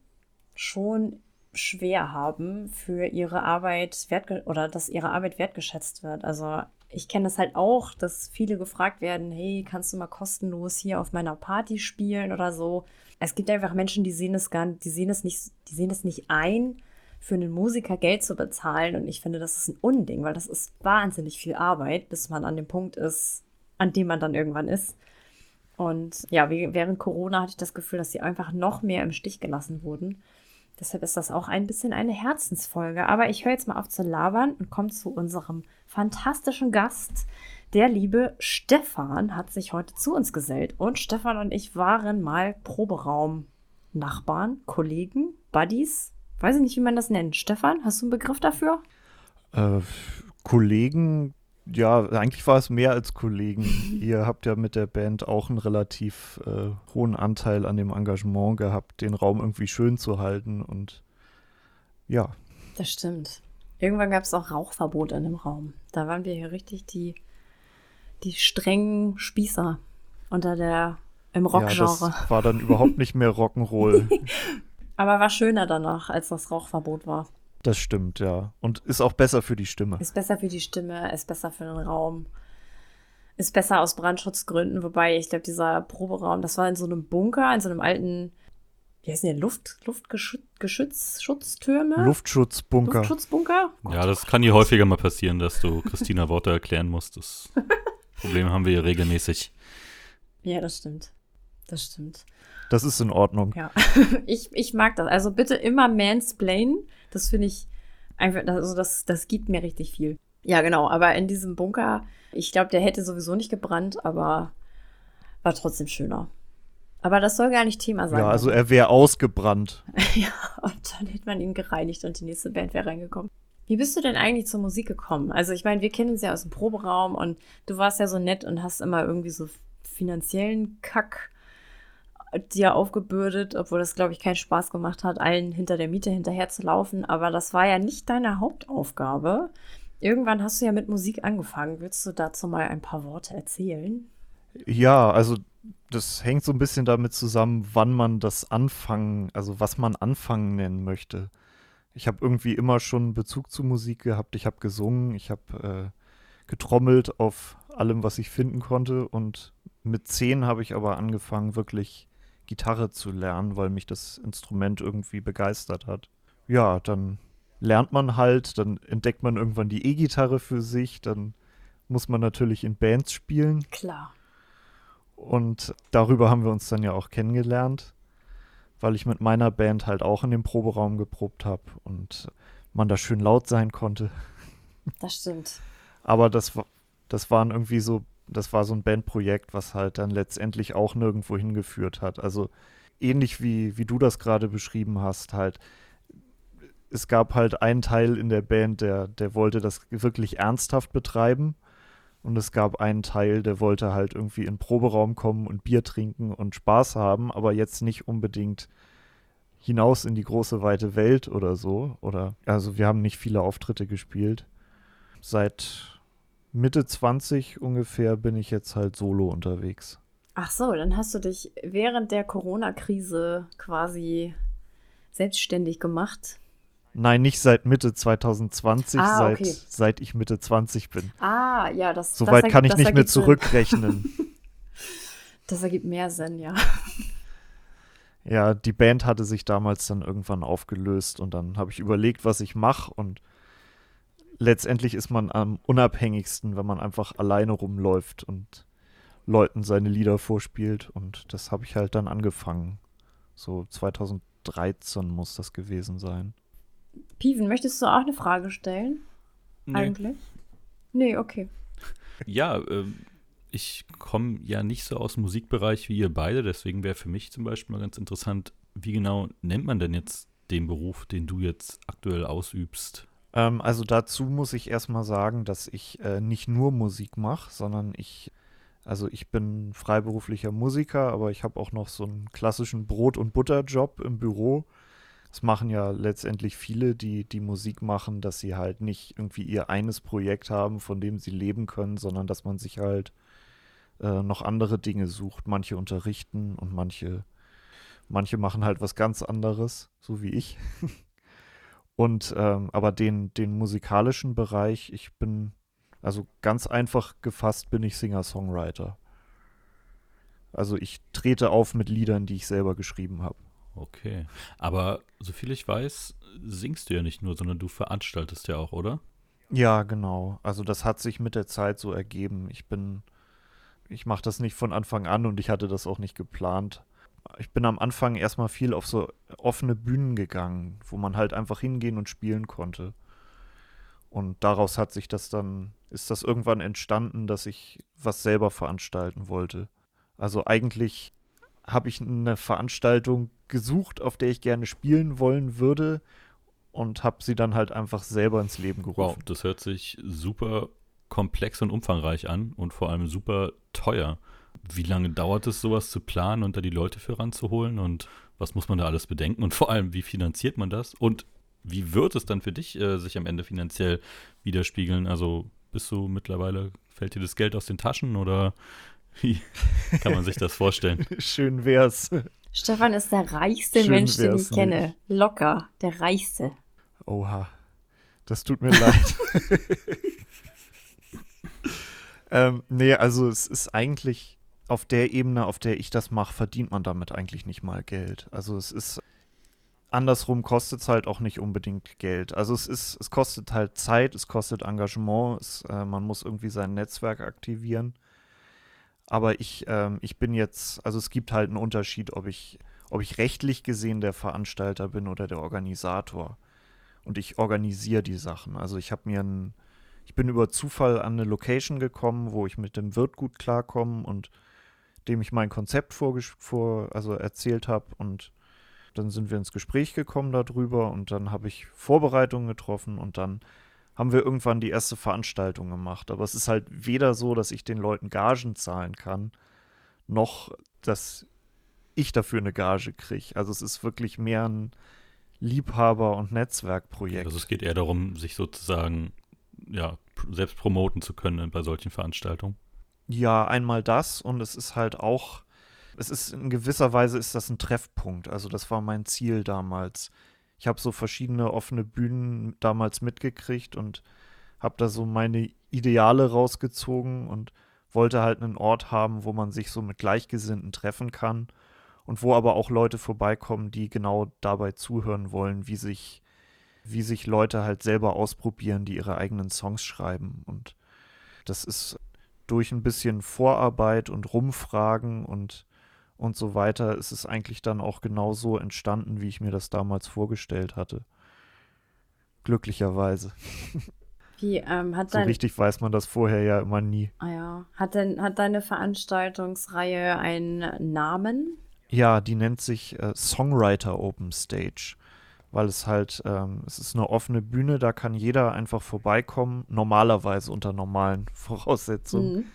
[0.53, 1.21] schon
[1.53, 6.23] schwer haben, für ihre Arbeit wert oder dass ihre Arbeit wertgeschätzt wird.
[6.23, 10.77] Also ich kenne das halt auch, dass viele gefragt werden, hey, kannst du mal kostenlos
[10.77, 12.85] hier auf meiner Party spielen oder so.
[13.19, 15.89] Es gibt einfach Menschen, die sehen es gar nicht, die sehen es nicht, die sehen
[15.89, 16.81] es nicht ein,
[17.19, 18.95] für einen Musiker Geld zu bezahlen.
[18.95, 22.45] Und ich finde, das ist ein Unding, weil das ist wahnsinnig viel Arbeit, bis man
[22.45, 23.43] an dem Punkt ist,
[23.77, 24.95] an dem man dann irgendwann ist.
[25.77, 29.39] Und ja, während Corona hatte ich das Gefühl, dass sie einfach noch mehr im Stich
[29.39, 30.21] gelassen wurden.
[30.79, 33.07] Deshalb ist das auch ein bisschen eine Herzensfolge.
[33.07, 37.27] Aber ich höre jetzt mal auf zu labern und komme zu unserem fantastischen Gast.
[37.73, 40.73] Der liebe Stefan hat sich heute zu uns gesellt.
[40.79, 46.11] Und Stefan und ich waren mal Proberaum-Nachbarn, Kollegen, Buddies.
[46.39, 47.35] Weiß ich nicht, wie man das nennt.
[47.35, 48.81] Stefan, hast du einen Begriff dafür?
[49.53, 49.81] Äh,
[50.43, 51.35] Kollegen
[51.73, 53.63] ja, eigentlich war es mehr als Kollegen.
[54.01, 58.57] Ihr habt ja mit der Band auch einen relativ äh, hohen Anteil an dem Engagement
[58.57, 61.03] gehabt, den Raum irgendwie schön zu halten und
[62.07, 62.31] ja.
[62.77, 63.41] Das stimmt.
[63.79, 65.73] Irgendwann gab es auch Rauchverbot in dem Raum.
[65.91, 67.15] Da waren wir hier richtig die,
[68.23, 69.79] die strengen Spießer
[70.29, 70.97] unter der
[71.33, 71.73] im Rockgenre.
[71.75, 74.09] Ja, das war dann überhaupt nicht mehr Rock'n'Roll.
[74.95, 77.27] Aber war schöner danach, als das Rauchverbot war.
[77.63, 78.53] Das stimmt, ja.
[78.61, 79.97] Und ist auch besser für die Stimme.
[79.99, 82.27] Ist besser für die Stimme, ist besser für den Raum.
[83.35, 87.53] Ist besser aus Brandschutzgründen, wobei ich glaube, dieser Proberaum, das war in so einem Bunker,
[87.53, 88.31] in so einem alten,
[89.03, 92.03] wie heißen die, Luft, Luftgeschütz, Schutztürme?
[92.03, 92.99] Luftschutzbunker.
[92.99, 93.73] Luftschutzbunker?
[93.91, 97.17] ja, das kann hier häufiger mal passieren, dass du Christina Worte erklären musst.
[97.17, 97.49] Das
[98.21, 99.51] Problem haben wir hier regelmäßig.
[100.43, 101.11] Ja, das stimmt.
[101.67, 102.25] Das stimmt.
[102.69, 103.53] Das ist in Ordnung.
[103.55, 103.71] Ja,
[104.25, 105.07] ich, ich mag das.
[105.07, 106.87] Also bitte immer mansplainen.
[107.11, 107.67] Das finde ich
[108.17, 110.17] einfach, also das, das gibt mir richtig viel.
[110.43, 110.89] Ja, genau.
[110.89, 114.51] Aber in diesem Bunker, ich glaube, der hätte sowieso nicht gebrannt, aber
[115.43, 116.27] war trotzdem schöner.
[117.01, 118.19] Aber das soll gar nicht Thema sein.
[118.19, 119.83] Ja, also er wäre ausgebrannt.
[120.15, 123.29] ja, und dann hätte man ihn gereinigt und die nächste Band wäre reingekommen.
[123.67, 125.31] Wie bist du denn eigentlich zur Musik gekommen?
[125.31, 128.17] Also ich meine, wir kennen uns ja aus dem Proberaum und du warst ja so
[128.17, 129.49] nett und hast immer irgendwie so
[129.83, 131.29] finanziellen Kack
[132.51, 136.49] dir aufgebürdet, obwohl das, glaube ich, keinen Spaß gemacht hat, allen hinter der Miete hinterher
[136.49, 137.05] zu laufen.
[137.05, 139.49] Aber das war ja nicht deine Hauptaufgabe.
[139.99, 141.79] Irgendwann hast du ja mit Musik angefangen.
[141.79, 144.07] Willst du dazu mal ein paar Worte erzählen?
[144.65, 145.37] Ja, also
[145.89, 150.55] das hängt so ein bisschen damit zusammen, wann man das Anfangen, also was man Anfangen
[150.55, 151.29] nennen möchte.
[151.93, 154.35] Ich habe irgendwie immer schon Bezug zu Musik gehabt.
[154.35, 159.07] Ich habe gesungen, ich habe äh, getrommelt auf allem, was ich finden konnte.
[159.07, 162.06] Und mit zehn habe ich aber angefangen, wirklich
[162.47, 166.09] Gitarre zu lernen, weil mich das Instrument irgendwie begeistert hat.
[166.47, 167.19] Ja, dann
[167.59, 171.33] lernt man halt, dann entdeckt man irgendwann die E-Gitarre für sich, dann
[171.87, 173.69] muss man natürlich in Bands spielen.
[173.69, 174.13] Klar.
[175.15, 177.93] Und darüber haben wir uns dann ja auch kennengelernt,
[178.79, 182.27] weil ich mit meiner Band halt auch in dem Proberaum geprobt habe und
[182.73, 184.11] man da schön laut sein konnte.
[184.99, 185.59] Das stimmt.
[186.03, 186.53] Aber das,
[187.09, 191.37] das waren irgendwie so das war so ein Bandprojekt, was halt dann letztendlich auch nirgendwo
[191.37, 192.19] hingeführt hat.
[192.19, 192.49] Also
[192.99, 195.59] ähnlich wie, wie du das gerade beschrieben hast, halt.
[196.89, 201.55] Es gab halt einen Teil in der Band, der, der wollte das wirklich ernsthaft betreiben.
[202.23, 205.83] Und es gab einen Teil, der wollte halt irgendwie in den Proberaum kommen und Bier
[205.83, 208.67] trinken und Spaß haben, aber jetzt nicht unbedingt
[209.59, 211.97] hinaus in die große weite Welt oder so.
[212.01, 214.45] Oder also wir haben nicht viele Auftritte gespielt.
[215.21, 215.96] Seit
[216.53, 219.99] Mitte 20 ungefähr bin ich jetzt halt solo unterwegs.
[220.35, 224.35] Ach so, dann hast du dich während der Corona-Krise quasi
[225.11, 226.39] selbstständig gemacht.
[226.93, 229.55] Nein, nicht seit Mitte 2020, Ah, seit, okay.
[229.67, 231.11] seit ich Mitte 20 bin.
[231.19, 234.13] Ah, ja, das Soweit das kann ich nicht mehr zurückrechnen.
[235.49, 236.53] Das ergibt mehr Sinn, ja.
[238.25, 242.41] ja, die Band hatte sich damals dann irgendwann aufgelöst und dann habe ich überlegt, was
[242.41, 243.21] ich mache und
[244.39, 248.65] letztendlich ist man am unabhängigsten, wenn man einfach alleine rumläuft und
[249.25, 252.79] Leuten seine Lieder vorspielt und das habe ich halt dann angefangen.
[253.35, 256.33] So 2013 muss das gewesen sein.
[257.19, 259.01] Piven, möchtest du auch eine Frage stellen?
[259.73, 260.17] Eigentlich?
[260.93, 261.49] Nee, okay.
[262.25, 262.99] Ja, ähm,
[263.51, 267.31] ich komme ja nicht so aus dem Musikbereich wie ihr beide, deswegen wäre für mich
[267.31, 271.39] zum Beispiel mal ganz interessant, wie genau nennt man denn jetzt den Beruf, den du
[271.39, 273.07] jetzt aktuell ausübst?
[273.33, 277.93] Ähm, also dazu muss ich erstmal sagen, dass ich äh, nicht nur Musik mache, sondern
[277.97, 278.31] ich,
[278.85, 283.33] also ich bin freiberuflicher Musiker, aber ich habe auch noch so einen klassischen Brot- und
[283.33, 284.65] Butterjob im Büro.
[285.31, 289.69] Das machen ja letztendlich viele, die die Musik machen, dass sie halt nicht irgendwie ihr
[289.69, 293.11] eines Projekt haben, von dem sie leben können, sondern dass man sich halt
[293.99, 295.47] äh, noch andere Dinge sucht.
[295.47, 297.25] Manche unterrichten und manche,
[298.09, 300.57] manche machen halt was ganz anderes, so wie ich.
[301.97, 305.51] Und ähm, aber den, den musikalischen Bereich, ich bin,
[306.03, 308.99] also ganz einfach gefasst, bin ich Singer-Songwriter.
[310.53, 313.35] Also ich trete auf mit Liedern, die ich selber geschrieben habe.
[313.73, 314.27] Okay.
[314.59, 318.99] Aber soviel ich weiß, singst du ja nicht nur, sondern du veranstaltest ja auch, oder?
[319.49, 320.39] Ja, genau.
[320.43, 322.47] Also das hat sich mit der Zeit so ergeben.
[322.51, 323.01] Ich bin,
[323.89, 326.83] ich mache das nicht von Anfang an und ich hatte das auch nicht geplant.
[327.39, 331.59] Ich bin am Anfang erstmal viel auf so offene Bühnen gegangen, wo man halt einfach
[331.59, 332.93] hingehen und spielen konnte.
[334.09, 339.27] Und daraus hat sich das dann, ist das irgendwann entstanden, dass ich was selber veranstalten
[339.27, 339.67] wollte.
[340.17, 341.13] Also eigentlich
[341.65, 346.01] habe ich eine Veranstaltung gesucht, auf der ich gerne spielen wollen würde
[346.71, 349.23] und habe sie dann halt einfach selber ins Leben Wow, gerufen.
[349.25, 350.69] das hört sich super
[351.09, 354.17] komplex und umfangreich an und vor allem super teuer.
[354.73, 358.55] Wie lange dauert es, sowas zu planen und da die Leute für ranzuholen und was
[358.55, 361.25] muss man da alles bedenken und vor allem, wie finanziert man das und
[361.63, 363.99] wie wird es dann für dich äh, sich am Ende finanziell
[364.43, 365.07] widerspiegeln?
[365.07, 368.53] Also bist du mittlerweile, fällt dir das Geld aus den Taschen oder
[369.21, 369.41] wie
[370.01, 371.05] kann man sich das vorstellen?
[371.17, 372.09] Schön wär's.
[372.51, 374.95] Stefan ist der reichste Schön Mensch, den ich kenne.
[375.07, 376.51] Locker, der reichste.
[377.05, 377.49] Oha.
[378.27, 379.15] Das tut mir leid.
[382.31, 384.36] ähm, nee, also es ist eigentlich
[384.67, 388.27] auf der Ebene, auf der ich das mache, verdient man damit eigentlich nicht mal Geld.
[388.31, 388.99] Also es ist
[389.89, 392.35] andersrum kostet es halt auch nicht unbedingt Geld.
[392.35, 396.49] Also es ist, es kostet halt Zeit, es kostet Engagement, es, äh, man muss irgendwie
[396.49, 397.93] sein Netzwerk aktivieren.
[399.09, 403.01] Aber ich, ähm, ich bin jetzt, also es gibt halt einen Unterschied, ob ich, ob
[403.01, 406.37] ich rechtlich gesehen der Veranstalter bin oder der Organisator.
[407.05, 408.57] Und ich organisiere die Sachen.
[408.57, 409.53] Also ich habe mir ein,
[410.05, 414.05] ich bin über Zufall an eine Location gekommen, wo ich mit dem Wirt gut klarkomme
[414.05, 414.29] und
[415.07, 418.31] dem ich mein Konzept vor, also erzählt habe und
[418.93, 423.41] dann sind wir ins Gespräch gekommen darüber und dann habe ich Vorbereitungen getroffen und dann
[423.95, 426.11] haben wir irgendwann die erste Veranstaltung gemacht.
[426.11, 429.31] Aber es ist halt weder so, dass ich den Leuten Gagen zahlen kann,
[430.07, 431.25] noch dass
[431.95, 433.35] ich dafür eine Gage kriege.
[433.35, 434.71] Also es ist wirklich mehr ein
[435.39, 437.25] Liebhaber- und Netzwerkprojekt.
[437.25, 439.13] Also es geht eher darum, sich sozusagen
[439.67, 439.97] ja,
[440.31, 442.55] selbst promoten zu können bei solchen Veranstaltungen.
[443.07, 445.43] Ja, einmal das und es ist halt auch,
[445.97, 448.27] es ist in gewisser Weise ist das ein Treffpunkt.
[448.27, 450.11] Also das war mein Ziel damals.
[450.59, 454.03] Ich habe so verschiedene offene Bühnen damals mitgekriegt und
[454.59, 457.53] habe da so meine Ideale rausgezogen und
[457.91, 461.47] wollte halt einen Ort haben, wo man sich so mit Gleichgesinnten treffen kann
[462.05, 466.21] und wo aber auch Leute vorbeikommen, die genau dabei zuhören wollen, wie sich,
[466.83, 470.41] wie sich Leute halt selber ausprobieren, die ihre eigenen Songs schreiben.
[470.45, 470.75] Und
[471.45, 471.97] das ist
[472.47, 475.65] durch ein bisschen Vorarbeit und Rumfragen und,
[476.17, 479.69] und so weiter ist es eigentlich dann auch genau so entstanden, wie ich mir das
[479.69, 481.03] damals vorgestellt hatte.
[482.43, 483.33] Glücklicherweise.
[484.39, 487.11] Wie, ähm, hat So dein, richtig weiß man das vorher ja immer nie.
[487.17, 491.57] ah ja, hat denn, hat deine Veranstaltungsreihe einen Namen?
[491.89, 494.96] Ja, die nennt sich äh, Songwriter Open Stage,
[495.57, 500.51] weil es halt, ähm, es ist eine offene Bühne, da kann jeder einfach vorbeikommen, normalerweise
[500.51, 502.35] unter normalen Voraussetzungen.
[502.35, 502.45] Mhm.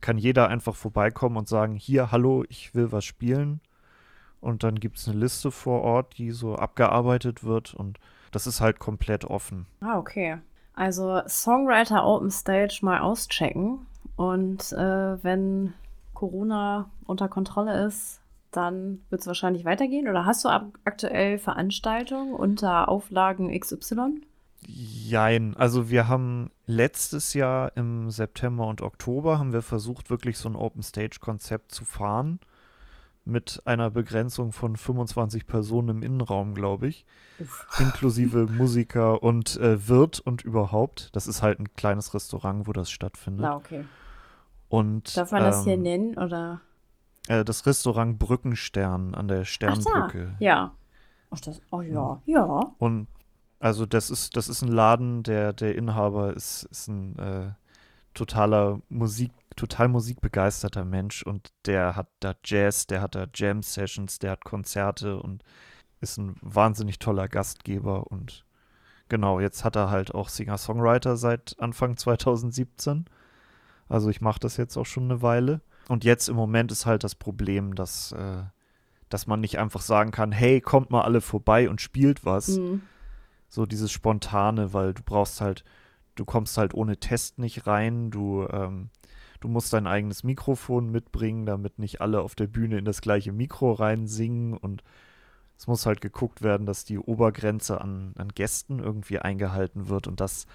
[0.00, 3.60] Kann jeder einfach vorbeikommen und sagen, hier, hallo, ich will was spielen.
[4.40, 7.98] Und dann gibt es eine Liste vor Ort, die so abgearbeitet wird und
[8.30, 9.66] das ist halt komplett offen.
[9.80, 10.38] Ah, okay.
[10.74, 13.84] Also Songwriter Open Stage mal auschecken.
[14.14, 15.72] Und äh, wenn
[16.12, 18.20] Corona unter Kontrolle ist,
[18.56, 20.08] dann wird es wahrscheinlich weitergehen.
[20.08, 24.20] Oder hast du aktuell Veranstaltungen unter Auflagen XY?
[24.66, 30.48] Jein, also wir haben letztes Jahr im September und Oktober haben wir versucht, wirklich so
[30.48, 32.40] ein Open Stage Konzept zu fahren
[33.26, 37.06] mit einer Begrenzung von 25 Personen im Innenraum, glaube ich,
[37.38, 37.66] Uff.
[37.78, 41.10] inklusive Musiker und äh, Wirt und überhaupt.
[41.14, 43.42] Das ist halt ein kleines Restaurant, wo das stattfindet.
[43.42, 43.84] Na, okay.
[44.68, 46.18] Und Darf man das hier ähm, nennen?
[46.18, 46.60] Oder?
[47.28, 49.44] Äh, das Restaurant Brückenstern an der Ach da.
[49.46, 50.36] Sternbrücke.
[50.38, 50.74] Ja.
[51.30, 52.22] Ach, das, oh ja.
[52.26, 52.44] Ja.
[52.78, 53.08] Und
[53.58, 57.52] also das ist, das ist ein Laden, der, der Inhaber ist, ist ein äh,
[58.12, 64.32] totaler Musik, total musikbegeisterter Mensch und der hat da Jazz, der hat da Jam-Sessions, der
[64.32, 65.42] hat Konzerte und
[66.00, 68.44] ist ein wahnsinnig toller Gastgeber und
[69.08, 73.06] genau, jetzt hat er halt auch Singer-Songwriter seit Anfang 2017.
[73.88, 75.60] Also ich mache das jetzt auch schon eine Weile.
[75.88, 78.42] Und jetzt im Moment ist halt das Problem, dass, äh,
[79.08, 82.48] dass man nicht einfach sagen kann, hey, kommt mal alle vorbei und spielt was.
[82.58, 82.82] Mhm.
[83.48, 85.64] so dieses Spontane, weil du brauchst halt,
[86.16, 88.90] du kommst halt ohne Test nicht rein, du, ähm,
[89.40, 93.30] du musst dein eigenes Mikrofon mitbringen, damit nicht alle auf der Bühne in das gleiche
[93.30, 94.56] Mikro reinsingen.
[94.56, 94.82] Und
[95.56, 100.08] es muss halt geguckt werden, dass die Obergrenze an, an Gästen irgendwie eingehalten wird.
[100.08, 100.46] Und das,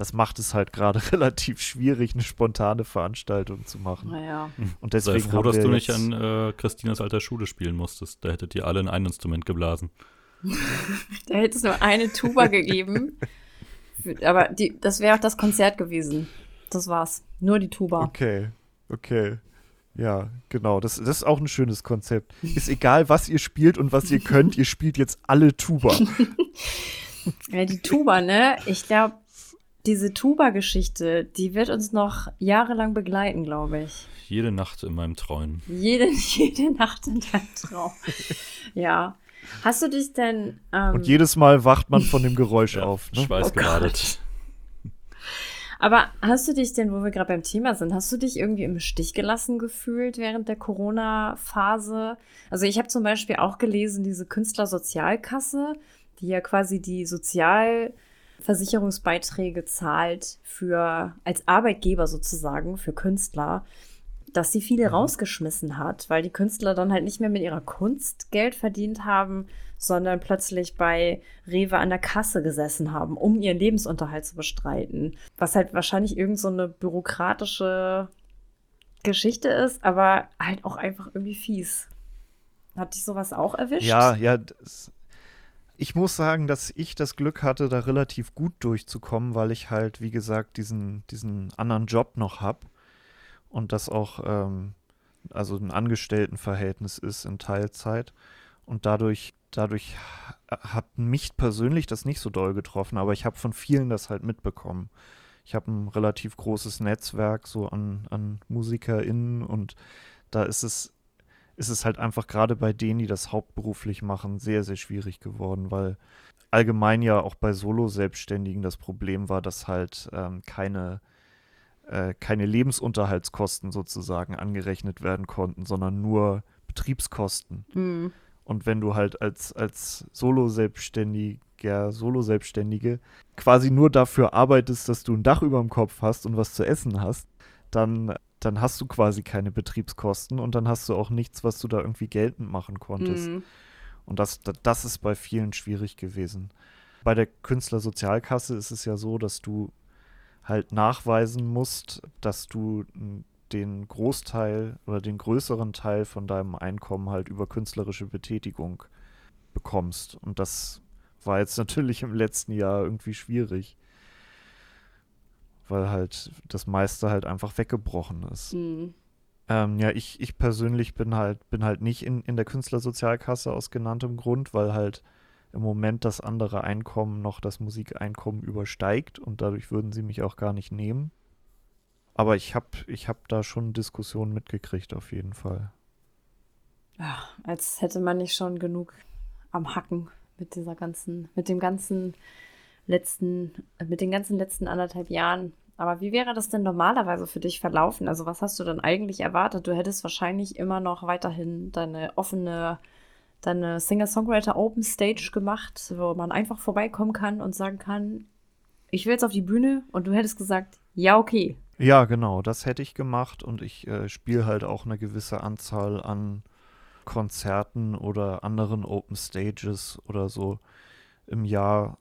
[0.00, 4.10] das macht es halt gerade relativ schwierig, eine spontane Veranstaltung zu machen.
[4.10, 4.48] Naja.
[4.80, 8.24] Und Sei deswegen froh, haben dass du nicht an äh, Christinas alter Schule spielen musstest.
[8.24, 9.90] Da hättet ihr alle in ein Instrument geblasen.
[11.26, 13.18] Da hätte es nur eine Tuba gegeben.
[14.24, 16.28] Aber die, das wäre auch das Konzert gewesen.
[16.70, 17.22] Das war's.
[17.38, 18.00] Nur die Tuba.
[18.00, 18.48] Okay,
[18.88, 19.36] okay.
[19.94, 20.80] Ja, genau.
[20.80, 22.32] Das, das ist auch ein schönes Konzept.
[22.42, 25.94] Ist egal, was ihr spielt und was ihr könnt, ihr spielt jetzt alle Tuba.
[27.48, 28.56] Ja, die Tuba, ne?
[28.64, 29.19] Ich glaube,
[29.86, 34.06] diese Tuba-Geschichte, die wird uns noch jahrelang begleiten, glaube ich.
[34.28, 35.62] Jede Nacht in meinem Träumen.
[35.66, 37.92] Jede, jede Nacht in deinem Traum.
[38.74, 39.16] ja.
[39.64, 40.60] Hast du dich denn.
[40.72, 43.10] Ähm, Und jedes Mal wacht man von dem Geräusch Ja, auf.
[43.12, 43.22] Ne?
[43.22, 44.20] Schweißgebadet.
[45.78, 48.64] aber hast du dich denn, wo wir gerade beim Thema sind, hast du dich irgendwie
[48.64, 52.16] im Stich gelassen gefühlt während der Corona-Phase?
[52.50, 55.72] Also ich habe zum Beispiel auch gelesen, diese Künstlersozialkasse,
[56.20, 57.06] die ja quasi die
[58.40, 63.64] Sozialversicherungsbeiträge zahlt für als Arbeitgeber sozusagen für Künstler,
[64.32, 64.94] dass sie viele Mhm.
[64.94, 69.46] rausgeschmissen hat, weil die Künstler dann halt nicht mehr mit ihrer Kunst Geld verdient haben,
[69.76, 75.16] sondern plötzlich bei Rewe an der Kasse gesessen haben, um ihren Lebensunterhalt zu bestreiten.
[75.38, 78.08] Was halt wahrscheinlich irgend so eine bürokratische
[79.02, 81.88] Geschichte ist, aber halt auch einfach irgendwie fies.
[82.76, 83.88] Hat dich sowas auch erwischt?
[83.88, 84.36] Ja, ja.
[84.36, 84.92] Das,
[85.80, 90.02] ich muss sagen, dass ich das Glück hatte, da relativ gut durchzukommen, weil ich halt,
[90.02, 92.66] wie gesagt, diesen, diesen anderen Job noch habe
[93.48, 94.74] und das auch, ähm,
[95.30, 98.12] also ein Angestelltenverhältnis ist in Teilzeit.
[98.66, 99.96] Und dadurch, dadurch
[100.50, 104.10] ha- hat mich persönlich das nicht so doll getroffen, aber ich habe von vielen das
[104.10, 104.90] halt mitbekommen.
[105.46, 109.76] Ich habe ein relativ großes Netzwerk so an, an MusikerInnen und
[110.30, 110.92] da ist es
[111.56, 115.70] ist es halt einfach gerade bei denen, die das hauptberuflich machen, sehr, sehr schwierig geworden,
[115.70, 115.96] weil
[116.50, 121.00] allgemein ja auch bei Solo-Selbstständigen das Problem war, dass halt ähm, keine,
[121.86, 127.64] äh, keine Lebensunterhaltskosten sozusagen angerechnet werden konnten, sondern nur Betriebskosten.
[127.72, 128.12] Hm.
[128.44, 132.98] Und wenn du halt als, als Solo-Selbstständiger, Solo-Selbstständige
[133.36, 136.64] quasi nur dafür arbeitest, dass du ein Dach über dem Kopf hast und was zu
[136.64, 137.28] essen hast,
[137.70, 141.68] dann, dann hast du quasi keine Betriebskosten und dann hast du auch nichts, was du
[141.68, 143.26] da irgendwie geltend machen konntest.
[143.26, 143.42] Hm.
[144.06, 146.50] Und das, das, ist bei vielen schwierig gewesen.
[147.04, 149.72] Bei der Künstlersozialkasse ist es ja so, dass du
[150.42, 152.84] halt nachweisen musst, dass du
[153.52, 158.82] den Großteil oder den größeren Teil von deinem Einkommen halt über künstlerische Betätigung
[159.52, 160.16] bekommst.
[160.16, 160.82] Und das
[161.22, 163.76] war jetzt natürlich im letzten Jahr irgendwie schwierig,
[165.70, 168.52] weil halt das meiste halt einfach weggebrochen ist.
[168.52, 168.94] Hm.
[169.48, 173.70] Ähm, ja, ich, ich persönlich bin halt, bin halt nicht in, in der Künstlersozialkasse aus
[173.70, 175.02] genanntem Grund, weil halt
[175.52, 180.36] im Moment das andere Einkommen noch das Musikeinkommen übersteigt und dadurch würden sie mich auch
[180.36, 181.10] gar nicht nehmen.
[182.14, 185.72] Aber ich habe ich hab da schon Diskussionen mitgekriegt, auf jeden Fall.
[186.98, 188.94] Ja, als hätte man nicht schon genug
[189.52, 192.14] am Hacken mit dieser ganzen, mit dem ganzen
[192.86, 193.52] letzten,
[193.84, 195.52] mit den ganzen letzten anderthalb Jahren.
[195.80, 198.06] Aber wie wäre das denn normalerweise für dich verlaufen?
[198.06, 199.66] Also was hast du denn eigentlich erwartet?
[199.66, 202.78] Du hättest wahrscheinlich immer noch weiterhin deine offene,
[203.40, 208.26] deine Singer-Songwriter Open Stage gemacht, wo man einfach vorbeikommen kann und sagen kann,
[208.90, 211.56] ich will jetzt auf die Bühne und du hättest gesagt, ja, okay.
[211.78, 216.02] Ja, genau, das hätte ich gemacht und ich äh, spiele halt auch eine gewisse Anzahl
[216.02, 216.42] an
[217.06, 220.58] Konzerten oder anderen Open Stages oder so
[221.26, 221.96] im Jahr.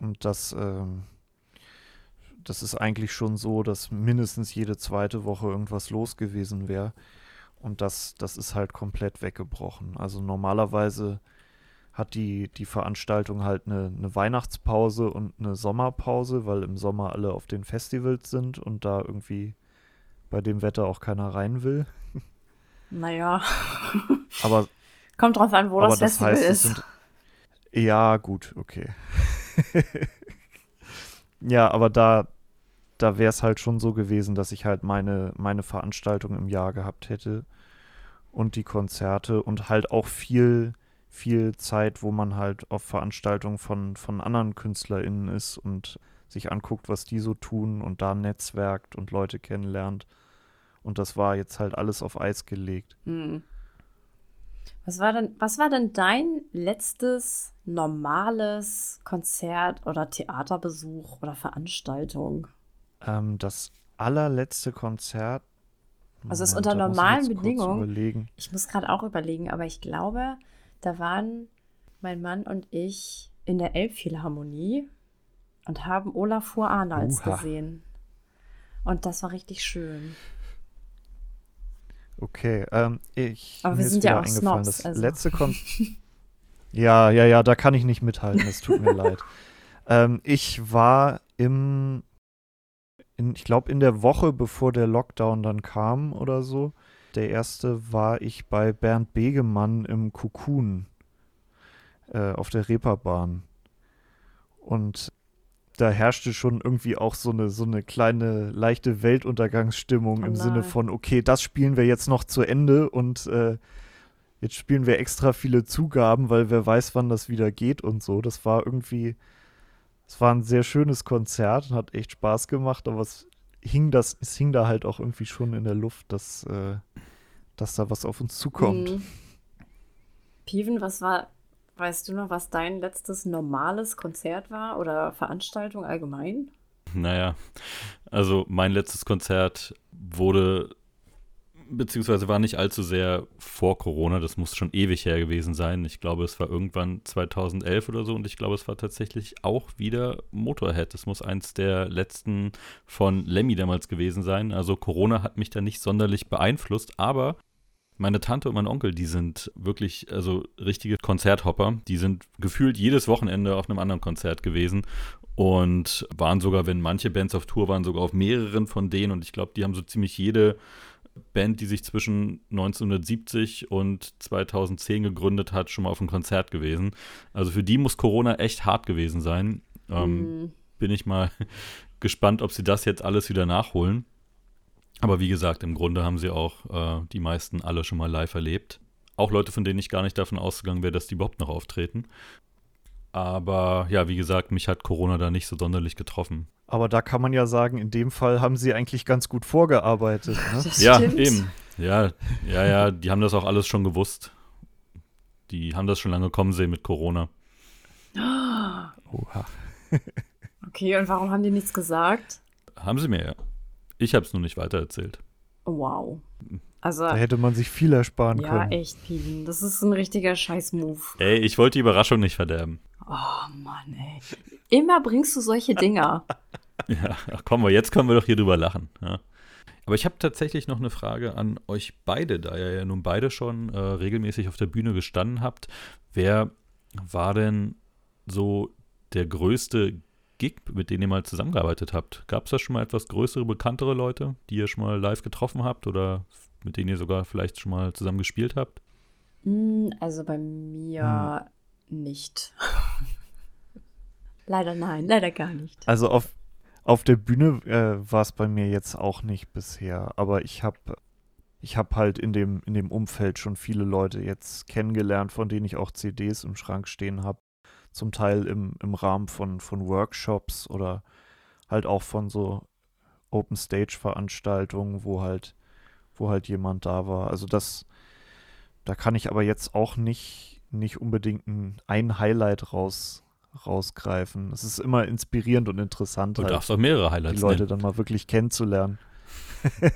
[0.00, 1.02] Und das, ähm,
[2.48, 6.92] das ist eigentlich schon so, dass mindestens jede zweite Woche irgendwas los gewesen wäre.
[7.60, 9.96] Und das, das ist halt komplett weggebrochen.
[9.96, 11.20] Also normalerweise
[11.92, 17.32] hat die, die Veranstaltung halt eine, eine Weihnachtspause und eine Sommerpause, weil im Sommer alle
[17.32, 19.54] auf den Festivals sind und da irgendwie
[20.30, 21.86] bei dem Wetter auch keiner rein will.
[22.90, 23.42] Naja.
[24.42, 24.68] Aber
[25.16, 26.62] kommt drauf an, wo das, das Festival heißt, ist.
[26.62, 26.84] Sind,
[27.72, 28.88] ja, gut, okay.
[31.40, 32.28] ja, aber da,
[32.98, 36.72] da wäre es halt schon so gewesen, dass ich halt meine, meine Veranstaltung im Jahr
[36.72, 37.44] gehabt hätte
[38.32, 40.72] und die Konzerte und halt auch viel,
[41.08, 46.88] viel Zeit, wo man halt auf Veranstaltungen von, von anderen KünstlerInnen ist und sich anguckt,
[46.88, 50.06] was die so tun und da netzwerkt und Leute kennenlernt.
[50.82, 52.96] Und das war jetzt halt alles auf Eis gelegt.
[53.04, 53.42] Hm.
[54.84, 62.48] Was war denn, was war denn dein letztes normales Konzert oder Theaterbesuch oder Veranstaltung?
[63.06, 65.42] Ähm, das allerletzte Konzert.
[66.28, 68.28] Also es ist unter normalen Bedingungen.
[68.36, 70.36] Ich muss gerade auch überlegen, aber ich glaube,
[70.80, 71.48] da waren
[72.00, 74.88] mein Mann und ich in der Elbphilharmonie
[75.66, 77.36] und haben Olafur Arnolds Uha.
[77.36, 77.82] gesehen.
[78.84, 80.16] Und das war richtig schön.
[82.16, 83.60] Okay, ähm, ich.
[83.62, 85.00] Aber wir sind ja auch Snobs, das also.
[85.00, 85.54] letzte Kon
[86.72, 89.18] Ja, ja, ja, da kann ich nicht mithalten, es tut mir leid.
[89.86, 92.02] Ähm, ich war im,
[93.18, 96.72] in, ich glaube, in der Woche, bevor der Lockdown dann kam oder so,
[97.14, 100.86] der erste war ich bei Bernd Begemann im Cocoon
[102.12, 103.42] äh, auf der Reeperbahn.
[104.60, 105.12] Und
[105.76, 110.62] da herrschte schon irgendwie auch so eine, so eine kleine, leichte Weltuntergangsstimmung Oh im Sinne
[110.62, 113.58] von, okay, das spielen wir jetzt noch zu Ende und äh,
[114.40, 118.20] jetzt spielen wir extra viele Zugaben, weil wer weiß, wann das wieder geht und so.
[118.22, 119.16] Das war irgendwie,
[120.08, 123.28] es war ein sehr schönes Konzert und hat echt Spaß gemacht, aber es
[123.62, 126.76] hing das, es hing da halt auch irgendwie schon in der Luft, dass, äh,
[127.56, 128.90] dass da was auf uns zukommt.
[128.90, 129.02] Mhm.
[130.46, 131.28] Piven, was war,
[131.76, 136.48] weißt du noch, was dein letztes normales Konzert war oder Veranstaltung allgemein?
[136.94, 137.34] Naja,
[138.10, 140.74] also mein letztes Konzert wurde,
[141.70, 145.84] beziehungsweise war nicht allzu sehr vor Corona, das muss schon ewig her gewesen sein.
[145.84, 149.70] Ich glaube, es war irgendwann 2011 oder so und ich glaube, es war tatsächlich auch
[149.76, 150.94] wieder Motorhead.
[150.94, 152.52] Das muss eins der letzten
[152.86, 154.52] von Lemmy damals gewesen sein.
[154.52, 157.36] Also Corona hat mich da nicht sonderlich beeinflusst, aber
[157.98, 161.78] meine Tante und mein Onkel, die sind wirklich, also richtige Konzerthopper.
[161.88, 164.82] Die sind gefühlt jedes Wochenende auf einem anderen Konzert gewesen
[165.34, 169.12] und waren sogar, wenn manche Bands auf Tour waren, sogar auf mehreren von denen.
[169.12, 170.56] Und ich glaube, die haben so ziemlich jede
[171.32, 176.92] Band, die sich zwischen 1970 und 2010 gegründet hat, schon mal auf einem Konzert gewesen.
[177.32, 179.62] Also für die muss Corona echt hart gewesen sein.
[179.88, 180.52] Ähm, Mhm.
[180.78, 181.30] Bin ich mal
[182.00, 184.04] gespannt, ob sie das jetzt alles wieder nachholen.
[185.00, 188.34] Aber wie gesagt, im Grunde haben sie auch äh, die meisten alle schon mal live
[188.34, 188.80] erlebt.
[189.16, 192.04] Auch Leute, von denen ich gar nicht davon ausgegangen wäre, dass die überhaupt noch auftreten.
[193.12, 196.48] Aber ja, wie gesagt, mich hat Corona da nicht so sonderlich getroffen.
[196.68, 200.36] Aber da kann man ja sagen, in dem Fall haben sie eigentlich ganz gut vorgearbeitet.
[200.36, 200.60] Ne?
[200.62, 201.18] Das ja, stimmt.
[201.18, 201.50] eben.
[201.78, 202.12] Ja,
[202.46, 204.32] ja, ja, die haben das auch alles schon gewusst.
[205.50, 207.28] Die haben das schon lange kommen sehen mit Corona.
[208.14, 209.44] Oha.
[210.66, 212.40] Okay, und warum haben die nichts gesagt?
[212.76, 213.34] Haben sie mir ja.
[213.96, 215.18] Ich habe es nur nicht weitererzählt.
[215.64, 216.20] Wow.
[216.82, 218.72] Also, Da hätte man sich viel ersparen ja, können.
[218.72, 219.46] echt, Piven.
[219.46, 221.00] Das ist ein richtiger Scheiß-Move.
[221.18, 222.80] Ey, ich wollte die Überraschung nicht verderben.
[223.06, 224.20] Oh Mann, ey.
[224.68, 226.24] Immer bringst du solche Dinger.
[227.02, 228.88] Ja, ach komm mal, jetzt können wir doch hier drüber lachen.
[229.02, 229.20] Ja.
[229.84, 233.30] Aber ich habe tatsächlich noch eine Frage an euch beide, da ihr ja nun beide
[233.30, 235.68] schon äh, regelmäßig auf der Bühne gestanden habt.
[236.12, 236.50] Wer
[236.94, 237.76] war denn
[238.26, 238.74] so
[239.12, 240.00] der größte
[240.38, 242.24] Gig, mit dem ihr mal zusammengearbeitet habt?
[242.26, 245.64] Gab es da schon mal etwas größere, bekanntere Leute, die ihr schon mal live getroffen
[245.64, 246.24] habt oder
[246.64, 248.80] mit denen ihr sogar vielleicht schon mal zusammen gespielt habt?
[249.44, 251.46] Hm, Also bei mir
[251.88, 252.52] nicht.
[254.46, 255.86] leider nein, leider gar nicht.
[255.88, 256.28] Also auf,
[256.88, 260.78] auf der Bühne äh, war es bei mir jetzt auch nicht bisher, aber ich habe
[261.60, 265.66] ich hab halt in dem, in dem Umfeld schon viele Leute jetzt kennengelernt, von denen
[265.66, 267.40] ich auch CDs im Schrank stehen habe.
[267.92, 271.02] zum Teil im, im Rahmen von, von Workshops oder
[271.68, 272.62] halt auch von so
[273.30, 275.56] Open Stage Veranstaltungen, wo halt,
[276.14, 277.28] wo halt jemand da war.
[277.28, 277.84] Also das,
[278.84, 283.24] da kann ich aber jetzt auch nicht, nicht unbedingt ein, ein Highlight raus,
[283.66, 284.52] rausgreifen.
[284.52, 287.68] Es ist immer inspirierend und interessant, Du halt, darfst auch mehrere Highlights die Leute nennen.
[287.68, 288.98] dann mal wirklich kennenzulernen.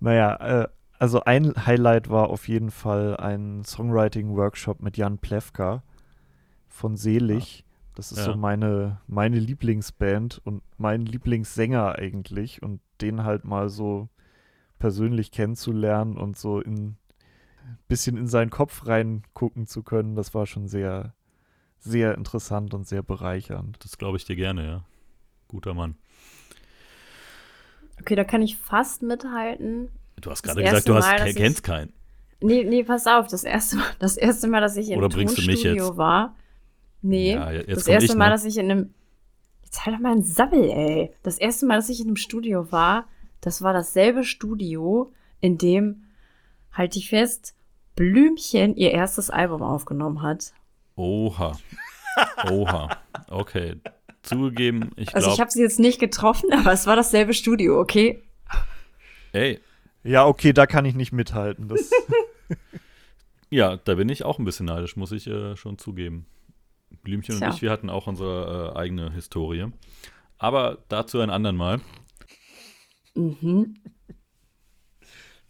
[0.00, 5.82] naja, äh, also ein Highlight war auf jeden Fall ein Songwriting-Workshop mit Jan Plewka
[6.68, 7.64] von Selig.
[7.94, 8.24] Das ist Ja.
[8.24, 12.62] so meine, meine Lieblingsband und mein Lieblingssänger eigentlich.
[12.62, 14.08] Und den halt mal so
[14.78, 16.96] persönlich kennenzulernen und so in
[17.88, 21.14] bisschen in seinen Kopf reingucken zu können, das war schon sehr,
[21.80, 23.78] sehr interessant und sehr bereichernd.
[23.82, 24.84] Das glaube ich dir gerne, ja.
[25.48, 25.96] Guter Mann.
[28.00, 29.88] Okay, da kann ich fast mithalten.
[30.20, 31.92] Du hast gerade gesagt, du hast, Mal, dass ich- kennst keinen.
[32.42, 35.14] Nee, nee, pass auf, das erste Mal, das erste Mal, dass ich in Oder einem
[35.14, 35.96] bringst du mich Tonstudio jetzt?
[35.98, 36.36] war.
[37.02, 38.30] Nee, Ja, jetzt das erste ich, Mal, ne?
[38.32, 38.94] dass ich in einem.
[39.64, 41.12] Jetzt halt doch mal ein Sabbel, ey.
[41.22, 43.06] Das erste Mal, dass ich in einem Studio war,
[43.40, 46.04] das war dasselbe Studio, in dem,
[46.72, 47.54] halt ich fest,
[47.94, 50.52] Blümchen ihr erstes Album aufgenommen hat.
[51.00, 51.58] Oha.
[52.50, 52.88] Oha.
[53.28, 53.76] Okay.
[54.22, 57.80] Zugegeben, ich Also ich glaube, habe sie jetzt nicht getroffen, aber es war dasselbe Studio,
[57.80, 58.22] okay?
[59.32, 59.60] ey,
[60.04, 61.68] Ja, okay, da kann ich nicht mithalten.
[61.68, 61.90] Das,
[63.50, 66.26] ja, da bin ich auch ein bisschen neidisch, muss ich äh, schon zugeben.
[67.02, 67.48] Blümchen Tja.
[67.48, 69.68] und ich, wir hatten auch unsere äh, eigene Historie.
[70.36, 71.80] Aber dazu ein andern Mal.
[73.14, 73.74] Mhm.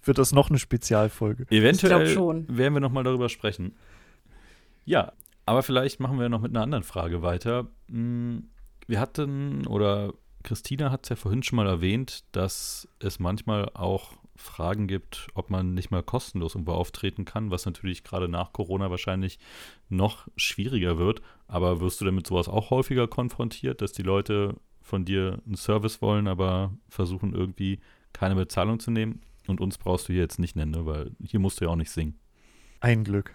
[0.05, 1.46] wird das noch eine Spezialfolge?
[1.51, 2.57] Eventuell Ich glaub schon.
[2.57, 3.74] werden wir noch mal darüber sprechen.
[4.84, 5.12] Ja,
[5.47, 7.68] aber vielleicht machen wir noch mit einer anderen Frage weiter.
[7.88, 8.49] Hm,
[8.86, 14.14] Wir hatten, oder Christina hat es ja vorhin schon mal erwähnt, dass es manchmal auch
[14.36, 18.91] Fragen gibt, ob man nicht mal kostenlos irgendwo auftreten kann, was natürlich gerade nach Corona
[18.91, 19.38] wahrscheinlich
[19.88, 21.20] noch schwieriger wird.
[21.47, 26.01] Aber wirst du damit sowas auch häufiger konfrontiert, dass die Leute von dir einen Service
[26.01, 27.80] wollen, aber versuchen irgendwie
[28.12, 29.20] keine Bezahlung zu nehmen?
[29.47, 30.86] Und uns brauchst du hier jetzt nicht nennen, ne?
[30.86, 32.18] weil hier musst du ja auch nicht singen.
[32.80, 33.34] Ein Glück.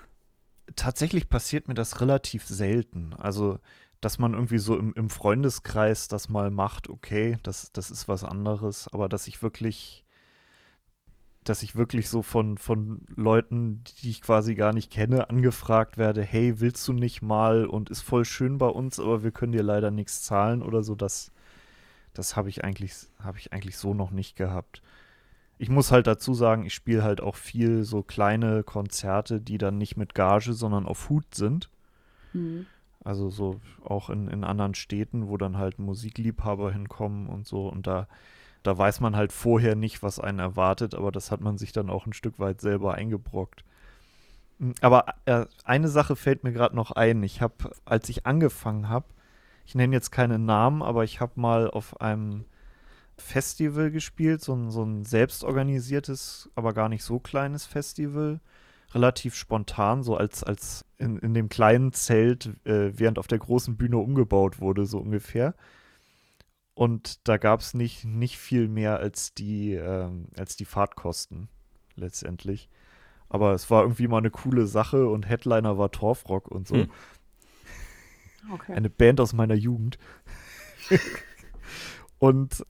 [0.76, 3.14] Tatsächlich passiert mir das relativ selten.
[3.14, 3.60] Also,
[4.02, 8.24] dass man irgendwie so im, im Freundeskreis das mal macht, okay, das, das ist was
[8.24, 8.88] anderes.
[8.92, 10.06] Aber dass ich wirklich,
[11.44, 16.24] dass ich wirklich so von, von Leuten, die ich quasi gar nicht kenne, angefragt werde,
[16.24, 19.64] hey, willst du nicht mal und ist voll schön bei uns, aber wir können dir
[19.64, 21.32] leider nichts zahlen oder so, das,
[22.14, 24.82] das habe ich eigentlich, habe ich eigentlich so noch nicht gehabt.
[25.58, 29.78] Ich muss halt dazu sagen, ich spiele halt auch viel so kleine Konzerte, die dann
[29.78, 31.70] nicht mit Gage, sondern auf Hut sind.
[32.34, 32.66] Mhm.
[33.04, 37.68] Also so auch in, in anderen Städten, wo dann halt Musikliebhaber hinkommen und so.
[37.68, 38.08] Und da,
[38.64, 41.90] da weiß man halt vorher nicht, was einen erwartet, aber das hat man sich dann
[41.90, 43.64] auch ein Stück weit selber eingebrockt.
[44.60, 47.22] Mm, Aber äh, eine Sache fällt mir gerade noch ein.
[47.24, 49.06] Ich habe, als ich angefangen habe,
[49.66, 52.46] ich nenne jetzt keine Namen, aber ich habe mal auf einem
[53.18, 58.42] Festival gespielt, so ein, so ein selbstorganisiertes, aber gar nicht so kleines Festival.
[58.94, 63.76] Relativ spontan, so als, als in, in dem kleinen Zelt, äh, während auf der großen
[63.76, 65.54] Bühne umgebaut wurde, so ungefähr.
[66.76, 71.50] Und da gab es nicht, nicht viel mehr als die, ähm, als die Fahrtkosten
[71.96, 72.70] letztendlich.
[73.30, 76.76] Aber es war irgendwie mal eine coole Sache und Headliner war Torfrock und so.
[76.76, 76.92] Hm.
[78.54, 78.74] Okay.
[78.74, 79.98] Eine Band aus meiner Jugend.
[82.20, 82.66] und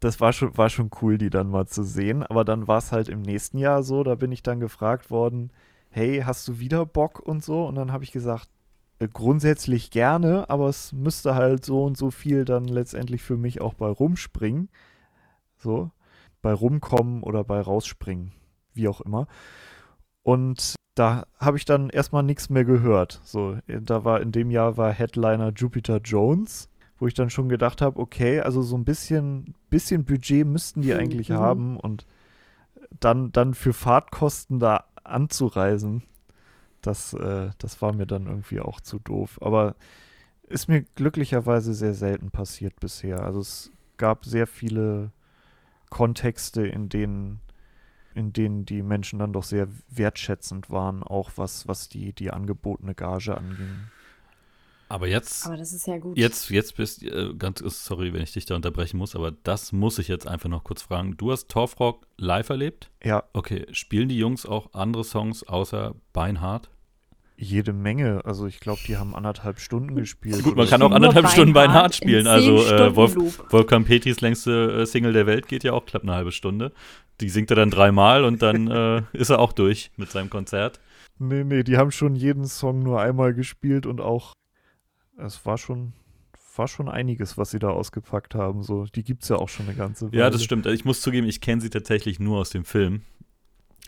[0.00, 2.22] das war schon, war schon cool, die dann mal zu sehen.
[2.22, 5.52] Aber dann war es halt im nächsten Jahr so, da bin ich dann gefragt worden,
[5.90, 7.66] hey, hast du wieder Bock und so?
[7.66, 8.48] Und dann habe ich gesagt,
[8.98, 13.60] äh, grundsätzlich gerne, aber es müsste halt so und so viel dann letztendlich für mich
[13.60, 14.70] auch bei rumspringen.
[15.56, 15.90] So,
[16.42, 18.32] bei rumkommen oder bei rausspringen,
[18.72, 19.26] wie auch immer.
[20.22, 23.20] Und da habe ich dann erstmal nichts mehr gehört.
[23.24, 26.70] So, äh, da war in dem Jahr war Headliner Jupiter Jones,
[27.00, 30.94] wo ich dann schon gedacht habe, okay, also so ein bisschen, bisschen Budget müssten die
[30.94, 31.34] eigentlich Mhm.
[31.34, 32.06] haben und
[33.00, 36.04] dann, dann für Fahrtkosten da anzureisen,
[36.82, 39.38] das, äh, das war mir dann irgendwie auch zu doof.
[39.42, 39.76] Aber
[40.44, 43.22] ist mir glücklicherweise sehr selten passiert bisher.
[43.22, 45.12] Also es gab sehr viele
[45.90, 47.40] Kontexte, in denen
[48.14, 52.94] in denen die Menschen dann doch sehr wertschätzend waren, auch was, was die, die angebotene
[52.94, 53.90] Gage anging.
[54.90, 56.18] Aber jetzt, Aber das ist ja gut.
[56.18, 60.00] jetzt, jetzt bist äh, ganz, sorry, wenn ich dich da unterbrechen muss, aber das muss
[60.00, 61.16] ich jetzt einfach noch kurz fragen.
[61.16, 62.90] Du hast Torfrock live erlebt?
[63.04, 66.70] Ja, Okay, spielen die Jungs auch andere Songs außer Beinhard?
[67.36, 68.20] Jede Menge.
[68.24, 70.42] Also ich glaube, die haben anderthalb Stunden gespielt.
[70.42, 72.26] Gut, man kann auch anderthalb Stunden Beinhard Beinhard in spielen.
[72.26, 73.42] Also äh, 10 Wolf.
[73.50, 76.72] Wolfgang Petris längste äh, Single der Welt geht ja auch knapp eine halbe Stunde.
[77.20, 80.80] Die singt er dann dreimal und dann äh, ist er auch durch mit seinem Konzert.
[81.18, 84.32] Nee, nee, die haben schon jeden Song nur einmal gespielt und auch,
[85.22, 85.92] es war schon,
[86.56, 88.62] war schon einiges, was sie da ausgepackt haben.
[88.62, 90.18] So, die gibt es ja auch schon eine ganze Weile.
[90.18, 90.66] Ja, das stimmt.
[90.66, 93.02] Also Ich muss zugeben, ich kenne sie tatsächlich nur aus dem Film.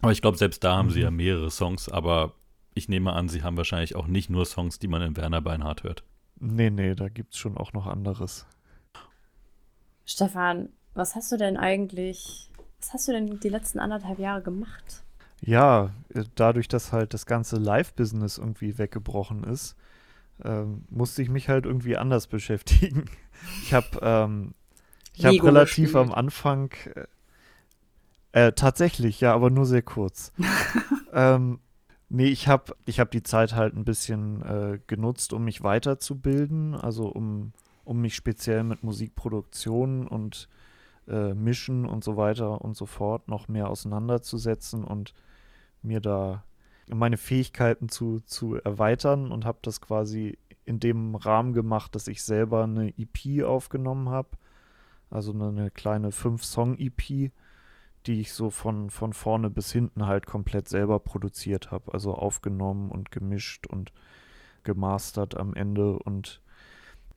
[0.01, 1.05] Aber ich glaube, selbst da haben sie Mhm.
[1.05, 1.89] ja mehrere Songs.
[1.89, 2.35] Aber
[2.75, 5.83] ich nehme an, sie haben wahrscheinlich auch nicht nur Songs, die man in Werner Beinhardt
[5.85, 6.03] hört.
[6.41, 8.47] Nee, nee, da gibt es schon auch noch anderes.
[10.05, 15.05] Stefan, was hast du denn eigentlich, was hast du denn die letzten anderthalb Jahre gemacht?
[15.41, 19.77] Ja, äh, dadurch, dass halt das ganze Live-Business irgendwie weggebrochen ist,
[20.45, 23.07] ähm, musste ich mich halt irgendwie anders beschäftigen.
[23.65, 24.55] Ich habe ähm,
[25.15, 25.97] ich hab relativ gespielt.
[25.97, 27.07] am Anfang, äh,
[28.47, 30.33] äh, tatsächlich, ja, aber nur sehr kurz.
[31.13, 31.59] ähm,
[32.09, 36.77] nee, ich habe ich hab die Zeit halt ein bisschen äh, genutzt, um mich weiterzubilden,
[36.77, 37.53] also um,
[37.85, 40.49] um mich speziell mit Musikproduktion und
[41.09, 45.15] äh, Mischen und so weiter und so fort noch mehr auseinanderzusetzen und
[45.83, 46.45] mir da
[46.89, 52.23] meine Fähigkeiten zu, zu erweitern und habe das quasi in dem Rahmen gemacht, dass ich
[52.23, 54.29] selber eine EP aufgenommen habe.
[55.11, 57.31] Also eine, eine kleine 5-Song-EP,
[58.07, 61.93] die ich so von, von vorne bis hinten halt komplett selber produziert habe.
[61.93, 63.93] Also aufgenommen und gemischt und
[64.63, 65.99] gemastert am Ende.
[65.99, 66.41] Und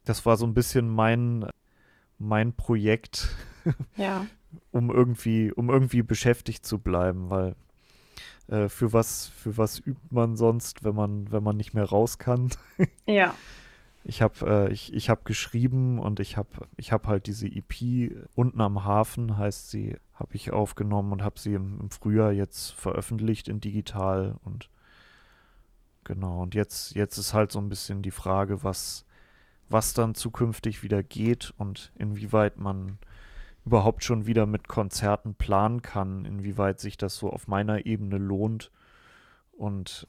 [0.04, 1.48] das war so ein bisschen mein,
[2.18, 3.30] mein Projekt,
[3.96, 4.26] Ja.
[4.72, 7.56] um irgendwie, um irgendwie beschäftigt zu bleiben, weil
[8.48, 12.18] äh, für was, für was übt man sonst, wenn man, wenn man nicht mehr raus
[12.18, 12.50] kann?
[13.06, 13.34] Ja.
[14.08, 18.12] Ich habe äh, ich, ich hab geschrieben und ich habe ich hab halt diese EP
[18.36, 22.70] unten am Hafen, heißt sie, habe ich aufgenommen und habe sie im, im Frühjahr jetzt
[22.74, 24.70] veröffentlicht in digital und
[26.04, 29.06] genau, und jetzt, jetzt ist halt so ein bisschen die Frage, was,
[29.70, 33.00] was dann zukünftig wieder geht und inwieweit man
[33.66, 38.72] überhaupt schon wieder mit Konzerten planen kann, inwieweit sich das so auf meiner Ebene lohnt
[39.52, 40.08] und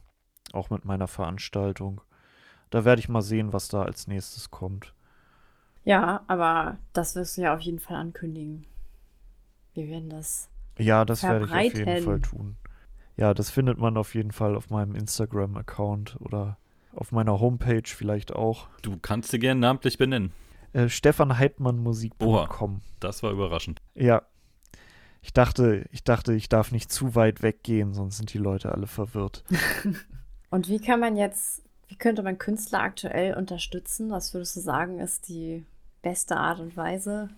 [0.53, 2.01] auch mit meiner Veranstaltung.
[2.71, 4.93] Da werde ich mal sehen, was da als nächstes kommt.
[5.85, 8.67] Ja, aber das wirst du ja auf jeden Fall ankündigen.
[9.73, 10.51] Wir werden das.
[10.79, 12.05] Ja, das werde ich auf jeden Verbreiten.
[12.05, 12.57] Fall tun.
[13.17, 16.59] Ja, das findet man auf jeden Fall auf meinem Instagram-Account oder
[16.95, 18.69] auf meiner Homepage vielleicht auch.
[18.83, 20.33] Du kannst sie gerne namentlich benennen.
[20.77, 22.83] Äh, StefanHeidmannmusik.com.
[23.01, 23.81] Das war überraschend.
[23.95, 24.23] Ja.
[25.23, 28.87] Ich dachte, ich dachte, ich darf nicht zu weit weggehen, sonst sind die Leute alle
[28.87, 29.43] verwirrt.
[30.51, 34.11] Und wie kann man jetzt, wie könnte man Künstler aktuell unterstützen?
[34.11, 35.65] Was würdest du sagen, ist die
[36.03, 37.31] beste Art und Weise?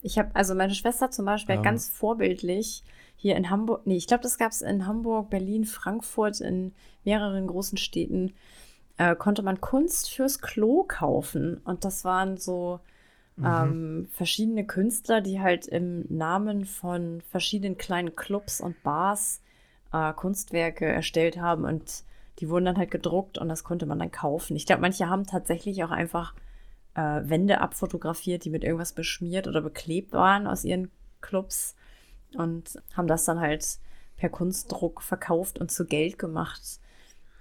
[0.00, 1.64] Ich habe, also meine Schwester zum Beispiel hat Ähm.
[1.64, 2.84] ganz vorbildlich
[3.16, 6.72] hier in Hamburg, nee, ich glaube, das gab es in Hamburg, Berlin, Frankfurt, in
[7.04, 8.32] mehreren großen Städten,
[8.98, 11.58] äh, konnte man Kunst fürs Klo kaufen.
[11.64, 12.80] Und das waren so
[13.36, 13.44] Mhm.
[13.44, 19.42] ähm, verschiedene Künstler, die halt im Namen von verschiedenen kleinen Clubs und Bars
[19.92, 22.04] äh, Kunstwerke erstellt haben und
[22.40, 24.56] die wurden dann halt gedruckt und das konnte man dann kaufen.
[24.56, 26.34] Ich glaube, manche haben tatsächlich auch einfach
[26.94, 30.90] äh, Wände abfotografiert, die mit irgendwas beschmiert oder beklebt waren aus ihren
[31.20, 31.74] Clubs
[32.36, 33.78] und haben das dann halt
[34.16, 36.80] per Kunstdruck verkauft und zu Geld gemacht.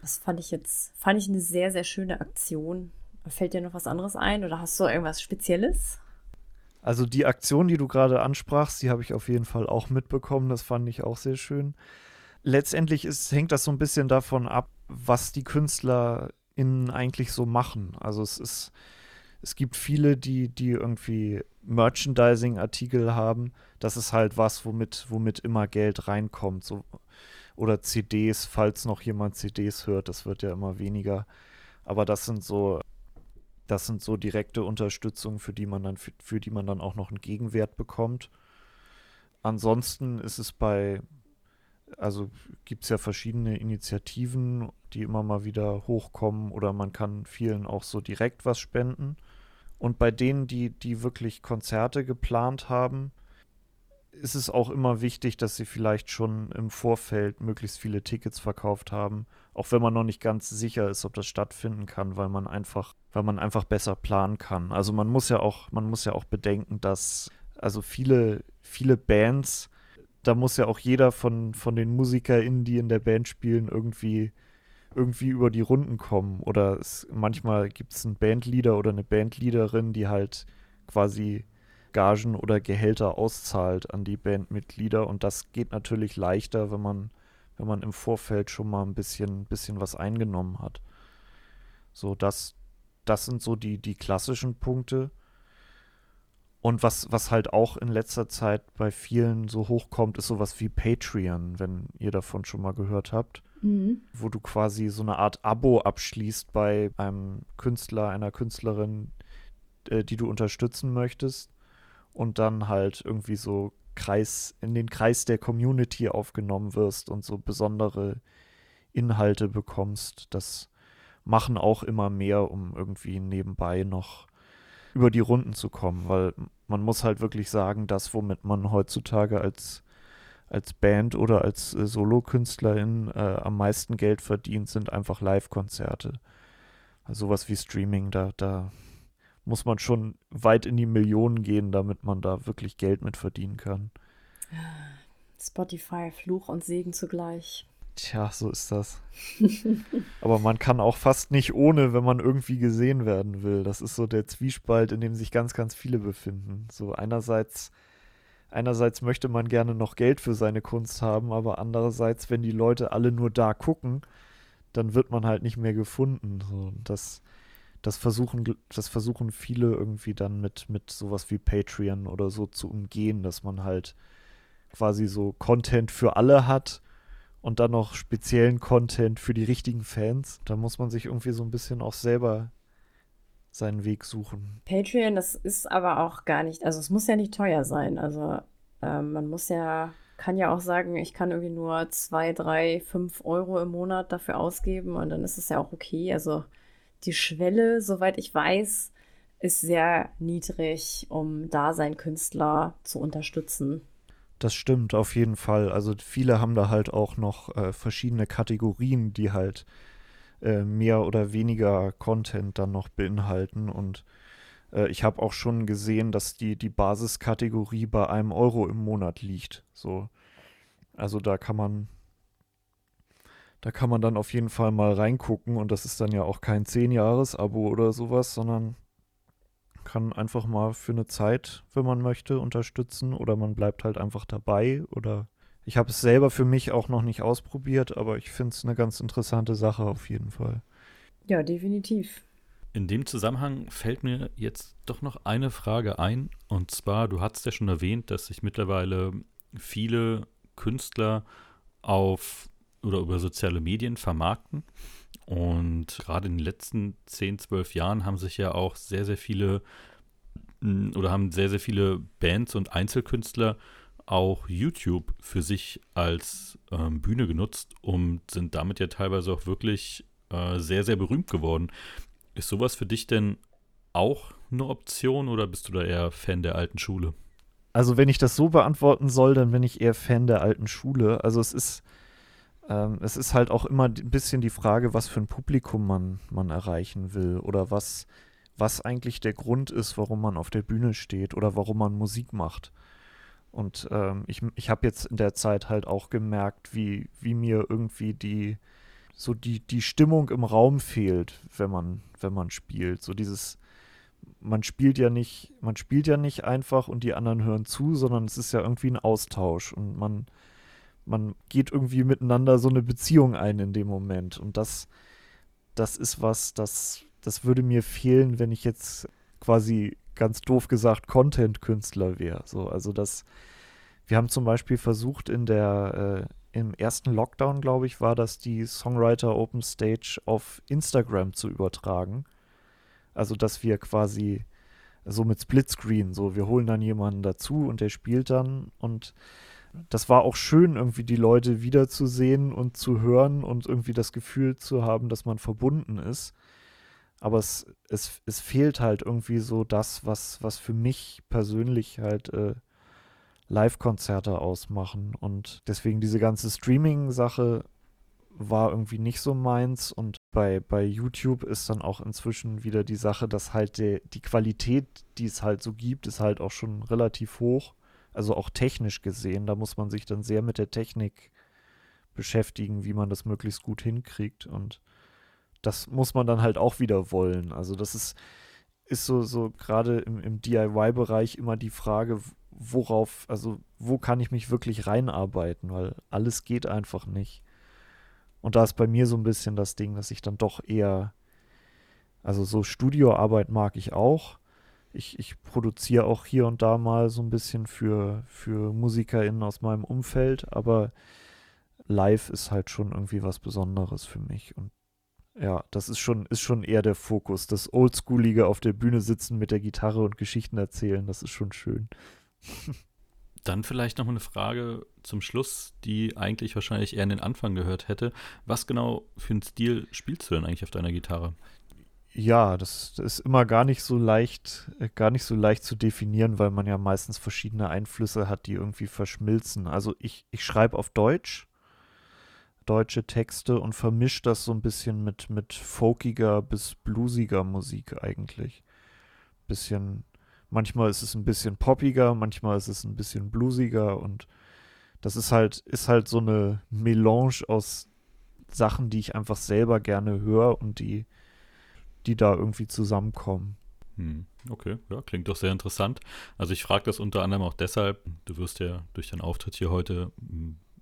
[0.02, 2.92] Das fand ich jetzt, fand ich eine sehr, sehr schöne Aktion.
[3.28, 6.00] Fällt dir noch was anderes ein oder hast du irgendwas Spezielles?
[6.82, 10.48] Also die Aktion, die du gerade ansprachst, die habe ich auf jeden Fall auch mitbekommen.
[10.50, 11.76] Das fand ich auch sehr schön.
[12.44, 17.98] Letztendlich ist, hängt das so ein bisschen davon ab, was die KünstlerInnen eigentlich so machen.
[18.00, 18.72] Also es ist,
[19.42, 23.52] es gibt viele, die, die irgendwie Merchandising-Artikel haben.
[23.80, 26.64] Das ist halt was, womit, womit immer Geld reinkommt.
[26.64, 26.86] So,
[27.58, 31.26] oder CDs, falls noch jemand CDs hört, das wird ja immer weniger.
[31.84, 32.80] Aber das sind so,
[33.66, 36.96] das sind so direkte Unterstützungen, für die man dann, für, für die man dann auch
[36.96, 38.30] noch einen Gegenwert bekommt.
[39.42, 41.02] Ansonsten ist es bei,
[41.98, 42.30] also
[42.64, 47.84] gibt es ja verschiedene Initiativen, die immer mal wieder hochkommen oder man kann vielen auch
[47.84, 49.18] so direkt was spenden.
[49.80, 53.12] Und bei denen, die, die wirklich Konzerte geplant haben,
[54.22, 58.92] ist es auch immer wichtig, dass sie vielleicht schon im Vorfeld möglichst viele Tickets verkauft
[58.92, 62.48] haben, auch wenn man noch nicht ganz sicher ist, ob das stattfinden kann, weil man
[62.48, 64.72] einfach, weil man einfach besser planen kann.
[64.72, 69.70] Also man muss ja auch, man muss ja auch bedenken, dass also viele, viele Bands,
[70.24, 74.32] da muss ja auch jeder von, von den MusikerInnen, die in der Band spielen, irgendwie,
[74.96, 76.42] irgendwie über die Runden kommen.
[76.42, 80.46] Oder es, manchmal gibt es einen Bandleader oder eine Bandleaderin, die halt
[80.88, 81.46] quasi
[81.94, 85.08] Gagen oder Gehälter auszahlt an die Bandmitglieder.
[85.08, 87.10] Und das geht natürlich leichter, wenn man
[87.58, 90.80] wenn man im Vorfeld schon mal ein bisschen, bisschen was eingenommen hat.
[91.92, 92.56] So, das,
[93.06, 95.10] das sind so die, die klassischen Punkte.
[96.62, 100.70] Und was, was halt auch in letzter Zeit bei vielen so hochkommt, ist sowas wie
[100.70, 103.42] Patreon, wenn ihr davon schon mal gehört habt.
[103.62, 104.02] Mhm.
[104.14, 109.12] Wo du quasi so eine Art Abo abschließt bei einem Künstler, einer Künstlerin,
[109.90, 111.50] äh, die du unterstützen möchtest.
[112.18, 117.38] Und dann halt irgendwie so Kreis, in den Kreis der Community aufgenommen wirst und so
[117.38, 118.22] besondere
[118.92, 120.26] Inhalte bekommst.
[120.32, 120.72] Das
[121.26, 124.26] machen auch immer mehr, um irgendwie nebenbei noch
[124.96, 126.34] über die Runden zu kommen, weil
[126.68, 129.84] man muss halt wirklich sagen, das, womit man heutzutage als,
[130.50, 136.14] als Band oder als äh, Solokünstlerin äh, am meisten Geld verdient, sind einfach Live-Konzerte.
[137.04, 138.72] Also sowas wie Streaming, da, da
[139.48, 143.56] muss man schon weit in die Millionen gehen, damit man da wirklich Geld mit verdienen
[143.56, 143.92] kann.
[145.40, 147.66] Spotify, Fluch und Segen zugleich.
[147.96, 149.02] Tja, so ist das.
[150.22, 153.64] Aber man kann auch fast nicht ohne, wenn man irgendwie gesehen werden will.
[153.64, 156.68] Das ist so der Zwiespalt, in dem sich ganz, ganz viele befinden.
[156.70, 157.72] So einerseits,
[158.52, 162.92] einerseits möchte man gerne noch Geld für seine Kunst haben, aber andererseits, wenn die Leute
[162.92, 164.02] alle nur da gucken,
[164.74, 166.40] dann wird man halt nicht mehr gefunden.
[166.48, 167.24] So, das,
[167.82, 172.70] das versuchen, das versuchen viele irgendwie dann mit, mit sowas wie Patreon oder so zu
[172.70, 173.96] umgehen, dass man halt
[174.74, 176.82] quasi so Content für alle hat
[177.42, 180.42] und dann noch speziellen Content für die richtigen Fans.
[180.46, 182.52] Da muss man sich irgendwie so ein bisschen auch selber
[183.52, 184.62] seinen Weg suchen.
[184.66, 187.98] Patreon, das ist aber auch gar nicht, also es muss ja nicht teuer sein.
[187.98, 188.40] Also
[188.82, 193.24] ähm, man muss ja, kann ja auch sagen, ich kann irgendwie nur zwei, drei, fünf
[193.26, 196.14] Euro im Monat dafür ausgeben und dann ist es ja auch okay.
[196.14, 196.44] Also
[197.04, 198.92] die Schwelle, soweit ich weiß,
[199.40, 203.82] ist sehr niedrig, um da seinen Künstler zu unterstützen.
[204.40, 205.72] Das stimmt, auf jeden Fall.
[205.72, 209.66] Also viele haben da halt auch noch äh, verschiedene Kategorien, die halt
[210.42, 213.70] äh, mehr oder weniger Content dann noch beinhalten.
[213.70, 214.04] Und
[214.72, 219.22] äh, ich habe auch schon gesehen, dass die, die Basiskategorie bei einem Euro im Monat
[219.24, 219.64] liegt.
[219.74, 220.10] So.
[220.96, 221.88] Also da kann man,
[223.62, 226.42] da kann man dann auf jeden Fall mal reingucken und das ist dann ja auch
[226.42, 228.76] kein 10-Jahres-Abo oder sowas, sondern
[229.84, 234.26] kann einfach mal für eine Zeit, wenn man möchte, unterstützen oder man bleibt halt einfach
[234.26, 235.28] dabei oder
[235.64, 238.76] ich habe es selber für mich auch noch nicht ausprobiert, aber ich finde es eine
[238.76, 240.62] ganz interessante Sache auf jeden Fall.
[241.26, 242.24] Ja, definitiv.
[242.74, 246.30] In dem Zusammenhang fällt mir jetzt doch noch eine Frage ein.
[246.48, 249.12] Und zwar, du hast ja schon erwähnt, dass sich mittlerweile
[249.58, 251.26] viele Künstler
[251.82, 252.50] auf
[252.88, 254.64] oder über soziale Medien vermarkten.
[255.26, 259.62] Und gerade in den letzten 10, 12 Jahren haben sich ja auch sehr, sehr viele
[260.62, 263.58] mm, oder haben sehr, sehr viele Bands und Einzelkünstler
[264.06, 270.06] auch YouTube für sich als ähm, Bühne genutzt und sind damit ja teilweise auch wirklich
[270.30, 271.72] äh, sehr, sehr berühmt geworden.
[272.34, 273.38] Ist sowas für dich denn
[273.92, 277.14] auch eine Option oder bist du da eher Fan der alten Schule?
[277.74, 281.24] Also wenn ich das so beantworten soll, dann bin ich eher Fan der alten Schule.
[281.24, 281.84] Also es ist
[282.70, 286.20] ähm, es ist halt auch immer ein bisschen die Frage, was für ein Publikum man,
[286.30, 288.08] man erreichen will oder was,
[288.58, 292.34] was eigentlich der Grund ist, warum man auf der Bühne steht oder warum man Musik
[292.34, 292.72] macht.
[293.52, 297.66] Und ähm, ich, ich habe jetzt in der Zeit halt auch gemerkt, wie, wie mir
[297.70, 298.58] irgendwie die,
[299.16, 303.02] so die, die Stimmung im Raum fehlt, wenn man, wenn man spielt.
[303.02, 303.58] So dieses,
[304.42, 308.26] man spielt ja nicht, man spielt ja nicht einfach und die anderen hören zu, sondern
[308.26, 310.28] es ist ja irgendwie ein Austausch und man,
[311.08, 314.38] man geht irgendwie miteinander so eine Beziehung ein in dem Moment.
[314.38, 314.88] Und das,
[315.76, 319.08] das ist was, das, das würde mir fehlen, wenn ich jetzt
[319.40, 322.42] quasi ganz doof gesagt Content-Künstler wäre.
[322.46, 323.24] So, also das,
[324.06, 328.40] wir haben zum Beispiel versucht in der, äh, im ersten Lockdown, glaube ich, war das
[328.40, 332.26] die Songwriter Open Stage auf Instagram zu übertragen.
[333.14, 334.46] Also, dass wir quasi
[335.06, 339.14] so mit Splitscreen, so wir holen dann jemanden dazu und der spielt dann und
[339.90, 344.58] das war auch schön, irgendwie die Leute wiederzusehen und zu hören und irgendwie das Gefühl
[344.58, 346.34] zu haben, dass man verbunden ist.
[347.20, 352.32] Aber es, es, es fehlt halt irgendwie so das, was, was für mich persönlich halt
[352.34, 352.56] äh,
[353.48, 355.16] Live-Konzerte ausmachen.
[355.20, 357.64] Und deswegen diese ganze Streaming-Sache
[358.30, 359.92] war irgendwie nicht so meins.
[359.92, 364.22] Und bei, bei YouTube ist dann auch inzwischen wieder die Sache, dass halt die, die
[364.22, 364.88] Qualität,
[365.18, 367.74] die es halt so gibt, ist halt auch schon relativ hoch.
[368.18, 371.30] Also auch technisch gesehen, da muss man sich dann sehr mit der Technik
[372.16, 374.48] beschäftigen, wie man das möglichst gut hinkriegt.
[374.48, 374.82] Und
[375.62, 377.52] das muss man dann halt auch wieder wollen.
[377.52, 378.18] Also das ist,
[378.86, 384.32] ist so, so gerade im, im DIY-Bereich immer die Frage, worauf, also wo kann ich
[384.32, 387.44] mich wirklich reinarbeiten, weil alles geht einfach nicht.
[388.42, 391.14] Und da ist bei mir so ein bisschen das Ding, dass ich dann doch eher,
[392.24, 394.40] also so Studioarbeit mag ich auch.
[394.94, 399.62] Ich, ich produziere auch hier und da mal so ein bisschen für, für MusikerInnen aus
[399.62, 400.92] meinem Umfeld, aber
[401.88, 404.56] live ist halt schon irgendwie was Besonderes für mich.
[404.58, 404.72] Und
[405.40, 407.48] ja, das ist schon, ist schon eher der Fokus.
[407.48, 411.52] Das Oldschoolige auf der Bühne sitzen mit der Gitarre und Geschichten erzählen, das ist schon
[411.52, 411.90] schön.
[413.44, 417.88] Dann vielleicht noch eine Frage zum Schluss, die eigentlich wahrscheinlich eher in den Anfang gehört
[417.88, 418.12] hätte.
[418.46, 421.34] Was genau für einen Stil spielst du denn eigentlich auf deiner Gitarre?
[422.20, 425.76] Ja, das, das ist immer gar nicht so leicht, äh, gar nicht so leicht zu
[425.76, 429.68] definieren, weil man ja meistens verschiedene Einflüsse hat, die irgendwie verschmilzen.
[429.68, 431.48] Also ich, ich schreibe auf Deutsch,
[432.66, 438.64] deutsche Texte und vermische das so ein bisschen mit, mit folkiger bis bluesiger Musik eigentlich.
[439.48, 440.04] Bisschen
[440.50, 444.28] Manchmal ist es ein bisschen poppiger, manchmal ist es ein bisschen bluesiger und
[445.02, 447.90] das ist halt, ist halt so eine Melange aus
[448.50, 451.06] Sachen, die ich einfach selber gerne höre und die,
[452.08, 453.58] die da irgendwie zusammenkommen.
[453.98, 456.00] Hm, okay, ja, klingt doch sehr interessant.
[456.38, 459.70] Also ich frage das unter anderem auch deshalb, du wirst ja durch deinen Auftritt hier
[459.70, 460.12] heute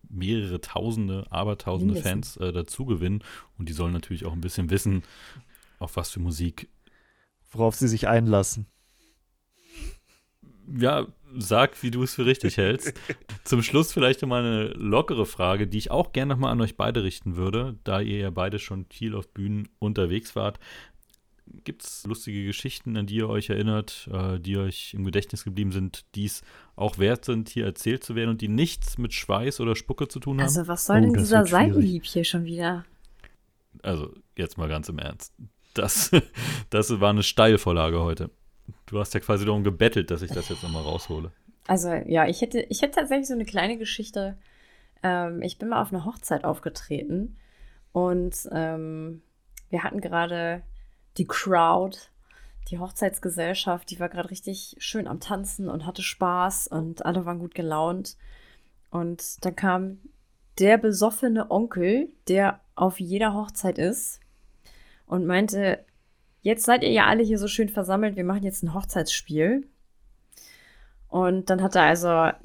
[0.09, 3.23] mehrere Tausende, Abertausende Fans äh, dazu gewinnen
[3.57, 5.03] und die sollen natürlich auch ein bisschen wissen,
[5.79, 6.69] auf was für Musik.
[7.51, 8.67] Worauf sie sich einlassen
[10.67, 11.07] ja,
[11.37, 12.93] sag, wie du es für richtig hältst.
[13.43, 17.03] Zum Schluss vielleicht nochmal eine lockere Frage, die ich auch gerne nochmal an euch beide
[17.03, 20.59] richten würde, da ihr ja beide schon viel auf Bühnen unterwegs wart.
[21.63, 25.71] Gibt es lustige Geschichten, an die ihr euch erinnert, äh, die euch im Gedächtnis geblieben
[25.71, 26.41] sind, die es
[26.75, 30.19] auch wert sind, hier erzählt zu werden und die nichts mit Schweiß oder Spucke zu
[30.19, 30.45] tun haben?
[30.45, 32.85] Also, was soll oh, denn dieser Seitenhieb hier schon wieder?
[33.83, 35.33] Also, jetzt mal ganz im Ernst.
[35.75, 36.11] Das,
[36.71, 38.31] das war eine Steilvorlage heute.
[38.87, 41.31] Du hast ja quasi darum gebettelt, dass ich das jetzt nochmal raushole.
[41.67, 44.37] Also ja, ich hätte, ich hätte tatsächlich so eine kleine Geschichte.
[45.03, 47.37] Ähm, ich bin mal auf eine Hochzeit aufgetreten
[47.91, 49.21] und ähm,
[49.69, 50.63] wir hatten gerade
[51.17, 51.97] die Crowd,
[52.69, 57.39] die Hochzeitsgesellschaft, die war gerade richtig schön am Tanzen und hatte Spaß und alle waren
[57.39, 58.17] gut gelaunt.
[58.89, 59.99] Und dann kam
[60.59, 64.19] der besoffene Onkel, der auf jeder Hochzeit ist,
[65.05, 65.85] und meinte,
[66.41, 69.67] jetzt seid ihr ja alle hier so schön versammelt, wir machen jetzt ein Hochzeitsspiel.
[71.09, 72.35] Und dann hat er also,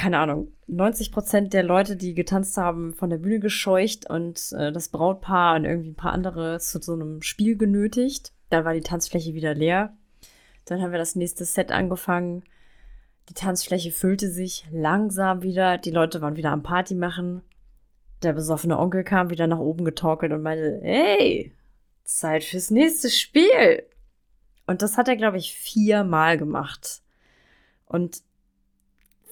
[0.00, 4.72] keine Ahnung, 90 Prozent der Leute, die getanzt haben, von der Bühne gescheucht und äh,
[4.72, 8.32] das Brautpaar und irgendwie ein paar andere zu so einem Spiel genötigt.
[8.48, 9.94] Dann war die Tanzfläche wieder leer.
[10.64, 12.44] Dann haben wir das nächste Set angefangen.
[13.28, 15.76] Die Tanzfläche füllte sich langsam wieder.
[15.76, 17.42] Die Leute waren wieder am Party machen.
[18.22, 21.52] Der besoffene Onkel kam wieder nach oben getorkelt und meinte, hey,
[22.04, 23.82] Zeit fürs nächste Spiel.
[24.66, 27.02] Und das hat er, glaube ich, viermal gemacht.
[27.84, 28.22] Und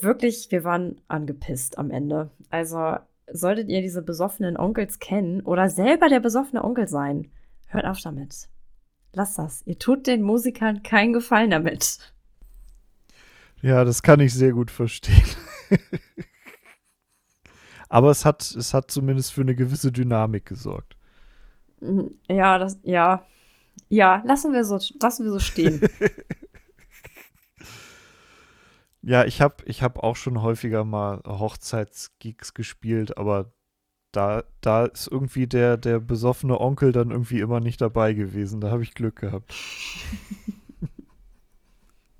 [0.00, 2.30] wirklich, wir waren angepisst am Ende.
[2.50, 2.96] Also
[3.30, 7.30] solltet ihr diese besoffenen Onkels kennen oder selber der besoffene Onkel sein,
[7.66, 8.48] hört auf damit.
[9.12, 9.62] Lasst das.
[9.66, 11.98] Ihr tut den Musikern keinen Gefallen damit.
[13.62, 15.28] Ja, das kann ich sehr gut verstehen.
[17.88, 20.96] Aber es hat, es hat zumindest für eine gewisse Dynamik gesorgt.
[21.80, 22.12] Mhm.
[22.28, 23.26] Ja, das, ja.
[23.88, 25.80] Ja, lassen wir so, lassen wir so stehen.
[29.08, 33.52] ja, ich habe ich hab auch schon häufiger mal Hochzeitsgigs gespielt, aber
[34.12, 38.60] da, da ist irgendwie der, der besoffene Onkel dann irgendwie immer nicht dabei gewesen.
[38.60, 39.54] Da habe ich Glück gehabt.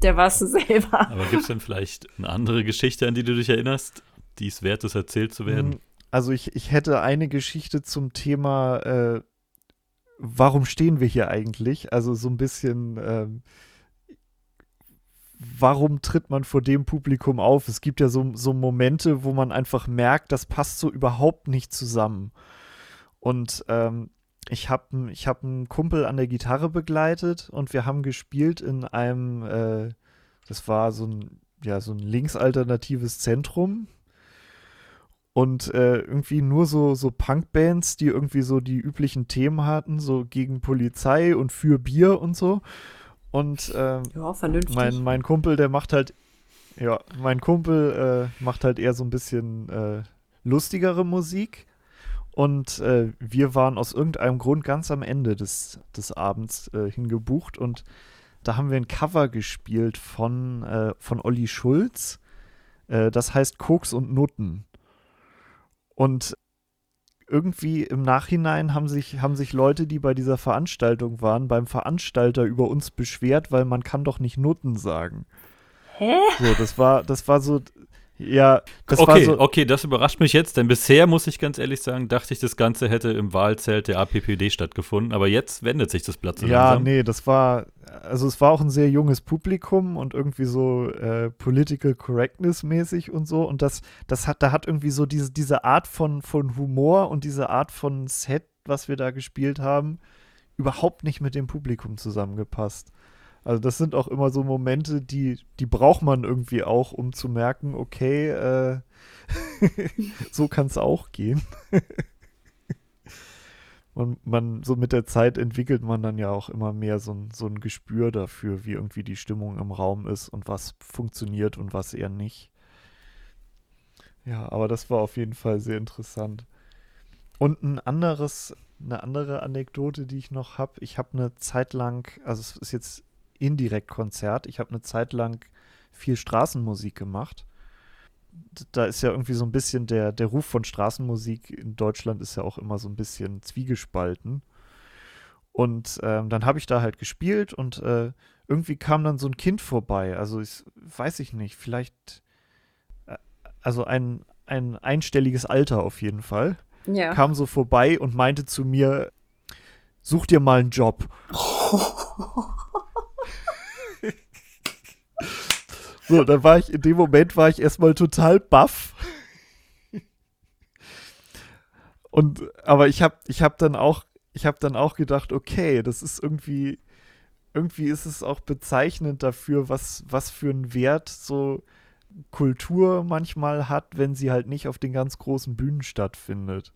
[0.02, 1.10] Der warst du selber.
[1.10, 4.04] Aber gibt es denn vielleicht eine andere Geschichte, an die du dich erinnerst,
[4.38, 5.72] die es wert ist, erzählt zu werden?
[5.72, 5.80] Hm,
[6.12, 9.22] also ich, ich hätte eine Geschichte zum Thema äh,
[10.18, 11.92] warum stehen wir hier eigentlich?
[11.92, 13.42] Also so ein bisschen, ähm,
[15.38, 17.68] warum tritt man vor dem Publikum auf?
[17.68, 21.72] Es gibt ja so, so Momente, wo man einfach merkt, das passt so überhaupt nicht
[21.72, 22.32] zusammen.
[23.20, 24.10] Und ähm,
[24.48, 28.84] ich habe ich hab einen Kumpel an der Gitarre begleitet und wir haben gespielt in
[28.84, 29.90] einem, äh,
[30.46, 33.88] das war so ein, ja, so ein linksalternatives Zentrum
[35.32, 40.24] und äh, irgendwie nur so, so Punkbands, die irgendwie so die üblichen Themen hatten, so
[40.24, 42.60] gegen Polizei und für Bier und so.
[43.30, 44.32] Und ähm, ja.
[44.74, 46.14] Mein, mein Kumpel, der macht halt,
[46.78, 50.02] ja, mein Kumpel äh, macht halt eher so ein bisschen äh,
[50.44, 51.66] lustigere Musik.
[52.30, 57.58] Und äh, wir waren aus irgendeinem Grund ganz am Ende des, des Abends äh, hingebucht
[57.58, 57.84] und
[58.44, 62.20] da haben wir ein Cover gespielt von, äh, von Olli Schulz.
[62.86, 64.64] das heißt Koks und Nutten.
[65.94, 66.34] Und
[67.28, 72.44] irgendwie im Nachhinein haben sich, haben sich Leute, die bei dieser Veranstaltung waren, beim Veranstalter
[72.44, 75.26] über uns beschwert, weil man kann doch nicht Nutten sagen.
[75.98, 76.14] Hä?
[76.38, 77.60] So, das war, das war so,
[78.18, 79.40] Ja, das okay, war so.
[79.40, 82.56] Okay, das überrascht mich jetzt, denn bisher, muss ich ganz ehrlich sagen, dachte ich, das
[82.56, 86.48] Ganze hätte im Wahlzelt der APPD stattgefunden, aber jetzt wendet sich das Blatt so Ja,
[86.48, 86.82] langsam.
[86.82, 87.66] nee, das war,
[88.08, 93.10] also es war auch ein sehr junges Publikum und irgendwie so äh, Political Correctness mäßig
[93.10, 96.56] und so und das, das hat, da hat irgendwie so diese, diese Art von, von
[96.56, 99.98] Humor und diese Art von Set, was wir da gespielt haben,
[100.56, 102.92] überhaupt nicht mit dem Publikum zusammengepasst.
[103.44, 107.28] Also das sind auch immer so Momente, die, die braucht man irgendwie auch, um zu
[107.28, 108.80] merken, okay, äh,
[110.32, 111.40] so kann es auch gehen.
[113.98, 117.30] Und man, so mit der Zeit entwickelt man dann ja auch immer mehr so ein,
[117.32, 121.74] so ein Gespür dafür, wie irgendwie die Stimmung im Raum ist und was funktioniert und
[121.74, 122.48] was eher nicht.
[124.24, 126.46] Ja, aber das war auf jeden Fall sehr interessant.
[127.38, 132.08] Und ein anderes, eine andere Anekdote, die ich noch habe, ich habe eine Zeit lang,
[132.24, 133.02] also es ist jetzt
[133.40, 134.46] indirekt Konzert.
[134.46, 135.44] Ich habe eine Zeit lang
[135.90, 137.46] viel Straßenmusik gemacht.
[138.72, 142.36] Da ist ja irgendwie so ein bisschen der, der Ruf von Straßenmusik in Deutschland ist
[142.36, 144.42] ja auch immer so ein bisschen zwiegespalten.
[145.52, 148.12] Und ähm, dann habe ich da halt gespielt und äh,
[148.46, 150.16] irgendwie kam dann so ein Kind vorbei.
[150.16, 152.22] Also ich weiß ich nicht, vielleicht
[153.06, 153.16] äh,
[153.60, 156.58] also ein, ein einstelliges Alter auf jeden Fall.
[156.86, 157.12] Ja.
[157.12, 159.12] Kam so vorbei und meinte zu mir,
[160.00, 161.08] such dir mal einen Job.
[166.08, 168.94] So, dann war ich, in dem Moment war ich erstmal total baff.
[172.10, 176.02] Und, aber ich habe ich hab dann auch, ich habe dann auch gedacht, okay, das
[176.02, 176.78] ist irgendwie,
[177.52, 181.62] irgendwie ist es auch bezeichnend dafür, was, was für einen Wert so
[182.30, 186.72] Kultur manchmal hat, wenn sie halt nicht auf den ganz großen Bühnen stattfindet.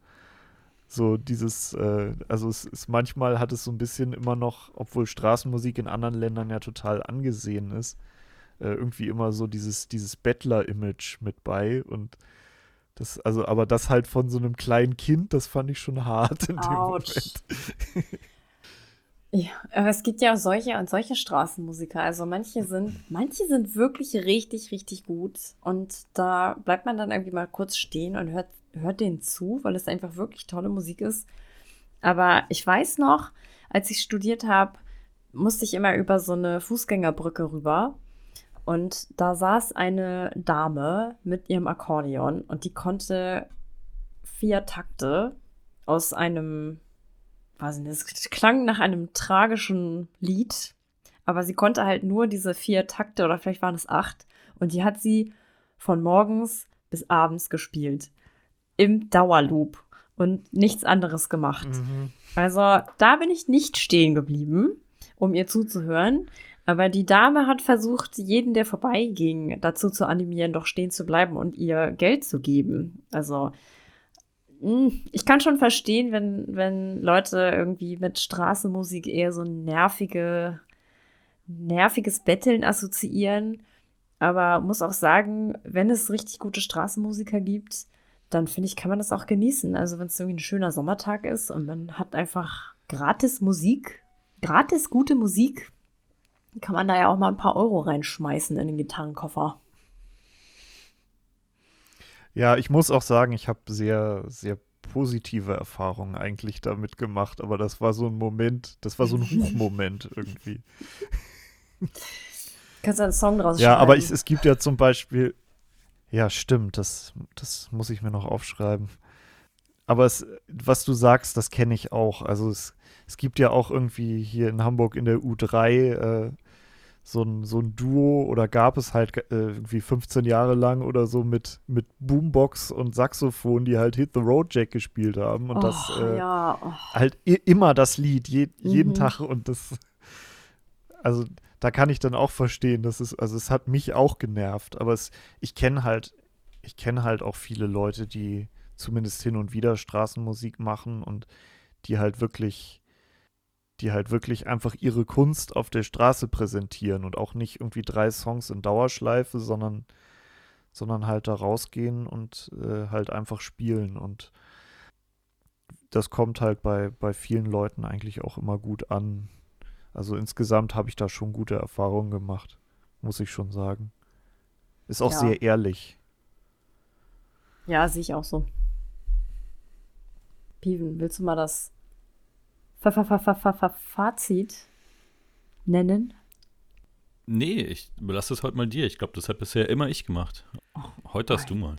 [0.86, 5.06] So dieses, äh, also es ist manchmal hat es so ein bisschen immer noch, obwohl
[5.06, 7.98] Straßenmusik in anderen Ländern ja total angesehen ist,
[8.62, 12.16] äh, irgendwie immer so dieses, dieses Bettler-Image mit bei und
[12.94, 16.48] das, also, aber das halt von so einem kleinen Kind, das fand ich schon hart
[16.48, 17.34] in dem Moment.
[19.34, 22.02] Ja, aber es gibt ja auch solche und solche Straßenmusiker.
[22.02, 25.38] Also manche sind, manche sind wirklich richtig, richtig gut.
[25.62, 29.74] Und da bleibt man dann irgendwie mal kurz stehen und hört, hört denen zu, weil
[29.74, 31.26] es einfach wirklich tolle Musik ist.
[32.02, 33.30] Aber ich weiß noch,
[33.70, 34.78] als ich studiert habe,
[35.32, 37.94] musste ich immer über so eine Fußgängerbrücke rüber.
[38.64, 43.48] Und da saß eine Dame mit ihrem Akkordeon und die konnte
[44.22, 45.34] vier Takte
[45.84, 46.78] aus einem,
[47.58, 50.74] weiß nicht, es klang nach einem tragischen Lied,
[51.24, 54.26] aber sie konnte halt nur diese vier Takte oder vielleicht waren es acht
[54.60, 55.32] und die hat sie
[55.76, 58.10] von morgens bis abends gespielt.
[58.76, 59.82] Im Dauerloop
[60.16, 61.68] und nichts anderes gemacht.
[61.68, 62.12] Mhm.
[62.36, 62.60] Also
[62.98, 64.70] da bin ich nicht stehen geblieben,
[65.16, 66.28] um ihr zuzuhören.
[66.64, 71.36] Aber die Dame hat versucht, jeden, der vorbeiging, dazu zu animieren, doch stehen zu bleiben
[71.36, 73.02] und ihr Geld zu geben.
[73.10, 73.50] Also,
[74.60, 80.60] hm, ich kann schon verstehen, wenn, wenn Leute irgendwie mit Straßenmusik eher so nervige,
[81.46, 83.62] nerviges Betteln assoziieren.
[84.20, 87.86] Aber muss auch sagen, wenn es richtig gute Straßenmusiker gibt,
[88.30, 89.74] dann finde ich, kann man das auch genießen.
[89.74, 94.04] Also wenn es irgendwie ein schöner Sommertag ist und man hat einfach gratis Musik,
[94.40, 95.72] gratis gute Musik,
[96.60, 99.58] kann man da ja auch mal ein paar Euro reinschmeißen in den Gitarrenkoffer.
[102.34, 104.58] Ja, ich muss auch sagen, ich habe sehr, sehr
[104.92, 109.22] positive Erfahrungen eigentlich damit gemacht, aber das war so ein Moment, das war so ein
[109.22, 110.60] Hochmoment irgendwie.
[112.82, 115.34] Kannst du einen Song draus Ja, aber ich, es gibt ja zum Beispiel,
[116.10, 118.88] ja, stimmt, das, das muss ich mir noch aufschreiben.
[119.86, 122.22] Aber es, was du sagst, das kenne ich auch.
[122.22, 122.74] Also es,
[123.12, 126.32] es gibt ja auch irgendwie hier in Hamburg in der U3 äh,
[127.02, 131.06] so ein, so ein Duo oder gab es halt äh, irgendwie 15 Jahre lang oder
[131.06, 135.58] so mit, mit Boombox und Saxophon, die halt Hit the Road Jack gespielt haben und
[135.58, 136.58] oh, das äh, ja.
[136.62, 136.72] oh.
[136.94, 138.94] halt immer das Lied, je, jeden mhm.
[138.94, 139.78] Tag und das,
[141.02, 141.26] also
[141.60, 144.94] da kann ich dann auch verstehen, dass es, also es hat mich auch genervt, aber
[144.94, 146.14] es, ich kenne halt,
[146.62, 151.26] ich kenne halt auch viele Leute, die zumindest hin und wieder Straßenmusik machen und
[151.84, 152.81] die halt wirklich
[153.80, 158.10] die halt wirklich einfach ihre Kunst auf der Straße präsentieren und auch nicht irgendwie drei
[158.10, 159.84] Songs in Dauerschleife, sondern,
[160.72, 163.96] sondern halt da rausgehen und äh, halt einfach spielen.
[163.96, 164.32] Und
[165.90, 169.28] das kommt halt bei, bei vielen Leuten eigentlich auch immer gut an.
[169.94, 172.58] Also insgesamt habe ich da schon gute Erfahrungen gemacht,
[173.00, 173.92] muss ich schon sagen.
[174.88, 175.18] Ist auch ja.
[175.18, 175.98] sehr ehrlich.
[177.66, 178.46] Ja, sehe ich auch so.
[180.60, 181.72] Piven, willst du mal das
[182.82, 184.66] Fazit
[185.64, 186.14] nennen?
[187.26, 188.86] Nee, ich überlasse es heute mal dir.
[188.86, 190.44] Ich glaube, das hat bisher immer ich gemacht.
[191.12, 191.76] Heute hast du mal.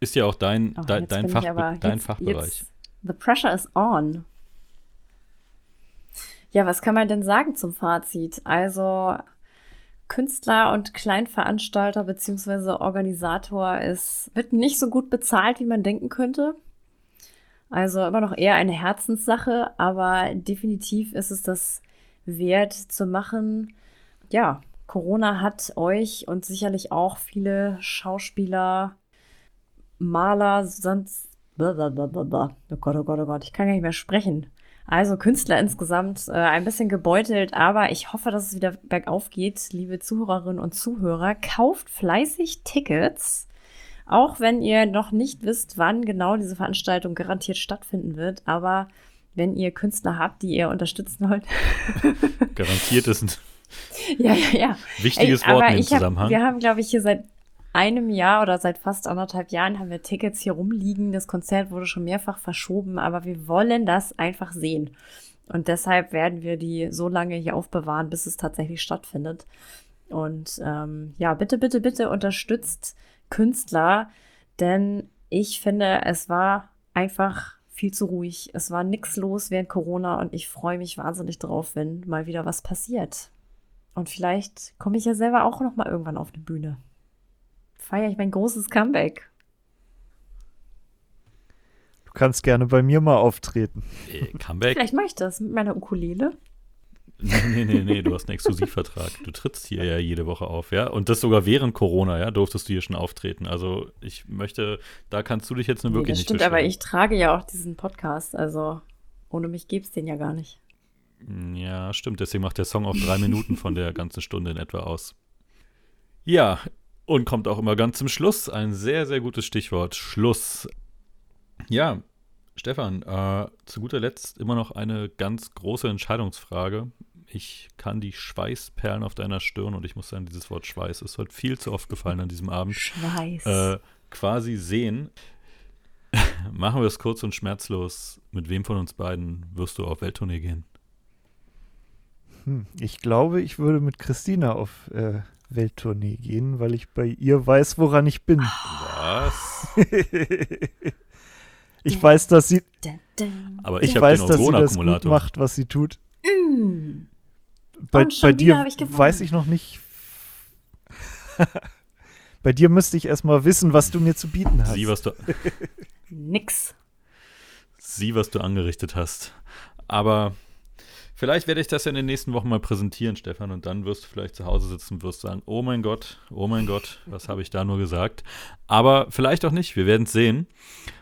[0.00, 2.60] Ist ja auch dein, Oh, dein, jetzt dein, Fach, aber, dein jetzt, Fachbereich.
[2.60, 2.72] Jetzt,
[3.02, 4.24] the pressure is on.
[6.50, 8.40] Ja, was kann man denn sagen zum Fazit?
[8.44, 9.16] Also
[10.08, 16.54] Künstler und Kleinveranstalter beziehungsweise Organisator ist, wird nicht so gut bezahlt, wie man denken könnte.
[17.70, 21.82] Also immer noch eher eine Herzenssache, aber definitiv ist es das
[22.24, 23.74] wert zu machen.
[24.30, 28.96] Ja, Corona hat euch und sicherlich auch viele Schauspieler,
[29.98, 31.28] Maler, sonst.
[31.56, 32.50] Blablabla.
[32.70, 34.46] Oh Gott, oh Gott, oh Gott, ich kann gar nicht mehr sprechen.
[34.86, 39.72] Also Künstler insgesamt äh, ein bisschen gebeutelt, aber ich hoffe, dass es wieder bergauf geht.
[39.72, 43.47] Liebe Zuhörerinnen und Zuhörer, kauft fleißig Tickets.
[44.08, 48.42] Auch wenn ihr noch nicht wisst, wann genau diese Veranstaltung garantiert stattfinden wird.
[48.46, 48.88] Aber
[49.34, 51.44] wenn ihr Künstler habt, die ihr unterstützen wollt.
[52.54, 53.30] Garantiert ist ein
[54.18, 54.76] ja, ja, ja.
[54.98, 56.30] wichtiges Ey, Wort in dem ich hab, Zusammenhang.
[56.30, 57.24] Wir haben, glaube ich, hier seit
[57.72, 61.12] einem Jahr oder seit fast anderthalb Jahren haben wir Tickets hier rumliegen.
[61.12, 64.90] Das Konzert wurde schon mehrfach verschoben, aber wir wollen das einfach sehen.
[65.46, 69.46] Und deshalb werden wir die so lange hier aufbewahren, bis es tatsächlich stattfindet.
[70.08, 72.96] Und ähm, ja, bitte, bitte, bitte unterstützt
[73.30, 74.10] Künstler,
[74.60, 78.50] denn ich finde, es war einfach viel zu ruhig.
[78.54, 82.44] Es war nichts los während Corona und ich freue mich wahnsinnig drauf, wenn mal wieder
[82.44, 83.30] was passiert.
[83.94, 86.78] Und vielleicht komme ich ja selber auch noch mal irgendwann auf die Bühne.
[87.74, 89.30] Feiere ich mein großes Comeback.
[92.04, 93.82] Du kannst gerne bei mir mal auftreten.
[94.12, 94.76] Äh, Comeback?
[94.76, 96.36] Vielleicht mache ich das mit meiner Ukulele.
[97.20, 99.10] Nee, nee, nee, nee, du hast einen Exklusivvertrag.
[99.24, 100.86] Du trittst hier ja jede Woche auf, ja.
[100.88, 103.46] Und das sogar während Corona, ja, durftest du hier schon auftreten.
[103.48, 104.78] Also ich möchte,
[105.10, 107.36] da kannst du dich jetzt nur Nee, wirklich das nicht stimmt, aber ich trage ja
[107.36, 108.36] auch diesen Podcast.
[108.36, 108.80] Also
[109.30, 110.60] ohne mich gäbe es den ja gar nicht.
[111.54, 112.20] Ja, stimmt.
[112.20, 115.16] Deswegen macht der Song auch drei Minuten von der ganzen Stunde in etwa aus.
[116.24, 116.60] Ja,
[117.04, 118.48] und kommt auch immer ganz zum Schluss.
[118.48, 119.96] Ein sehr, sehr gutes Stichwort.
[119.96, 120.68] Schluss.
[121.68, 122.02] Ja,
[122.58, 126.90] Stefan, äh, zu guter Letzt immer noch eine ganz große Entscheidungsfrage.
[127.30, 131.18] Ich kann die Schweißperlen auf deiner Stirn und ich muss sagen, dieses Wort Schweiß ist
[131.18, 132.74] heute viel zu oft gefallen an diesem Abend.
[132.74, 133.44] Schweiß.
[133.46, 133.78] Äh,
[134.10, 135.10] quasi sehen.
[136.52, 138.20] Machen wir es kurz und schmerzlos.
[138.32, 140.64] Mit wem von uns beiden wirst du auf Welttournee gehen?
[142.44, 145.20] Hm, ich glaube, ich würde mit Christina auf äh,
[145.50, 148.40] Welttournee gehen, weil ich bei ihr weiß, woran ich bin.
[148.40, 149.68] Was?
[151.84, 152.62] ich weiß, dass sie,
[153.62, 155.10] Aber ich ich habe weiß, den dass sie das gut Ozonakkumulator.
[155.10, 155.98] macht, was sie tut.
[156.24, 157.07] Mm.
[157.90, 159.80] Bei, schon bei dir ich weiß ich noch nicht.
[162.42, 164.74] bei dir müsste ich erstmal wissen, was du mir zu bieten hast.
[164.74, 165.12] Sieh was, du,
[166.08, 166.74] Nix.
[167.78, 169.32] sieh, was du angerichtet hast.
[169.86, 170.34] Aber
[171.14, 174.04] vielleicht werde ich das ja in den nächsten Wochen mal präsentieren, Stefan, und dann wirst
[174.04, 177.28] du vielleicht zu Hause sitzen und wirst sagen, oh mein Gott, oh mein Gott, was
[177.28, 178.24] habe ich da nur gesagt?
[178.66, 180.46] Aber vielleicht auch nicht, wir werden es sehen.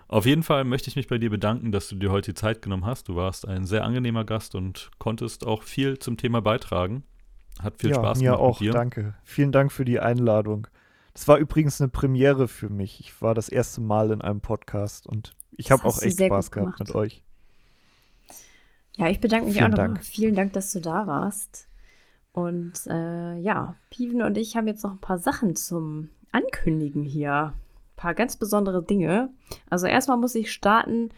[0.09, 2.62] Auf jeden Fall möchte ich mich bei dir bedanken, dass du dir heute die Zeit
[2.62, 3.09] genommen hast.
[3.09, 7.02] Du warst ein sehr angenehmer Gast und konntest auch viel zum Thema beitragen.
[7.61, 8.72] Hat viel ja, Spaß mir gemacht auch, mit dir.
[8.72, 9.14] danke.
[9.24, 10.68] Vielen Dank für die Einladung.
[11.12, 13.00] Das war übrigens eine Premiere für mich.
[13.00, 16.76] Ich war das erste Mal in einem Podcast und ich habe auch echt Spaß gehabt
[16.76, 16.80] gemacht.
[16.80, 17.22] mit euch.
[18.96, 19.88] Ja, ich bedanke mich Vielen auch nochmal.
[19.88, 20.04] Dank.
[20.04, 21.68] Vielen Dank, dass du da warst.
[22.32, 27.54] Und äh, ja, Piven und ich haben jetzt noch ein paar Sachen zum Ankündigen hier.
[27.97, 29.30] Paar ganz besondere Dinge.
[29.70, 31.11] Also erstmal muss ich starten.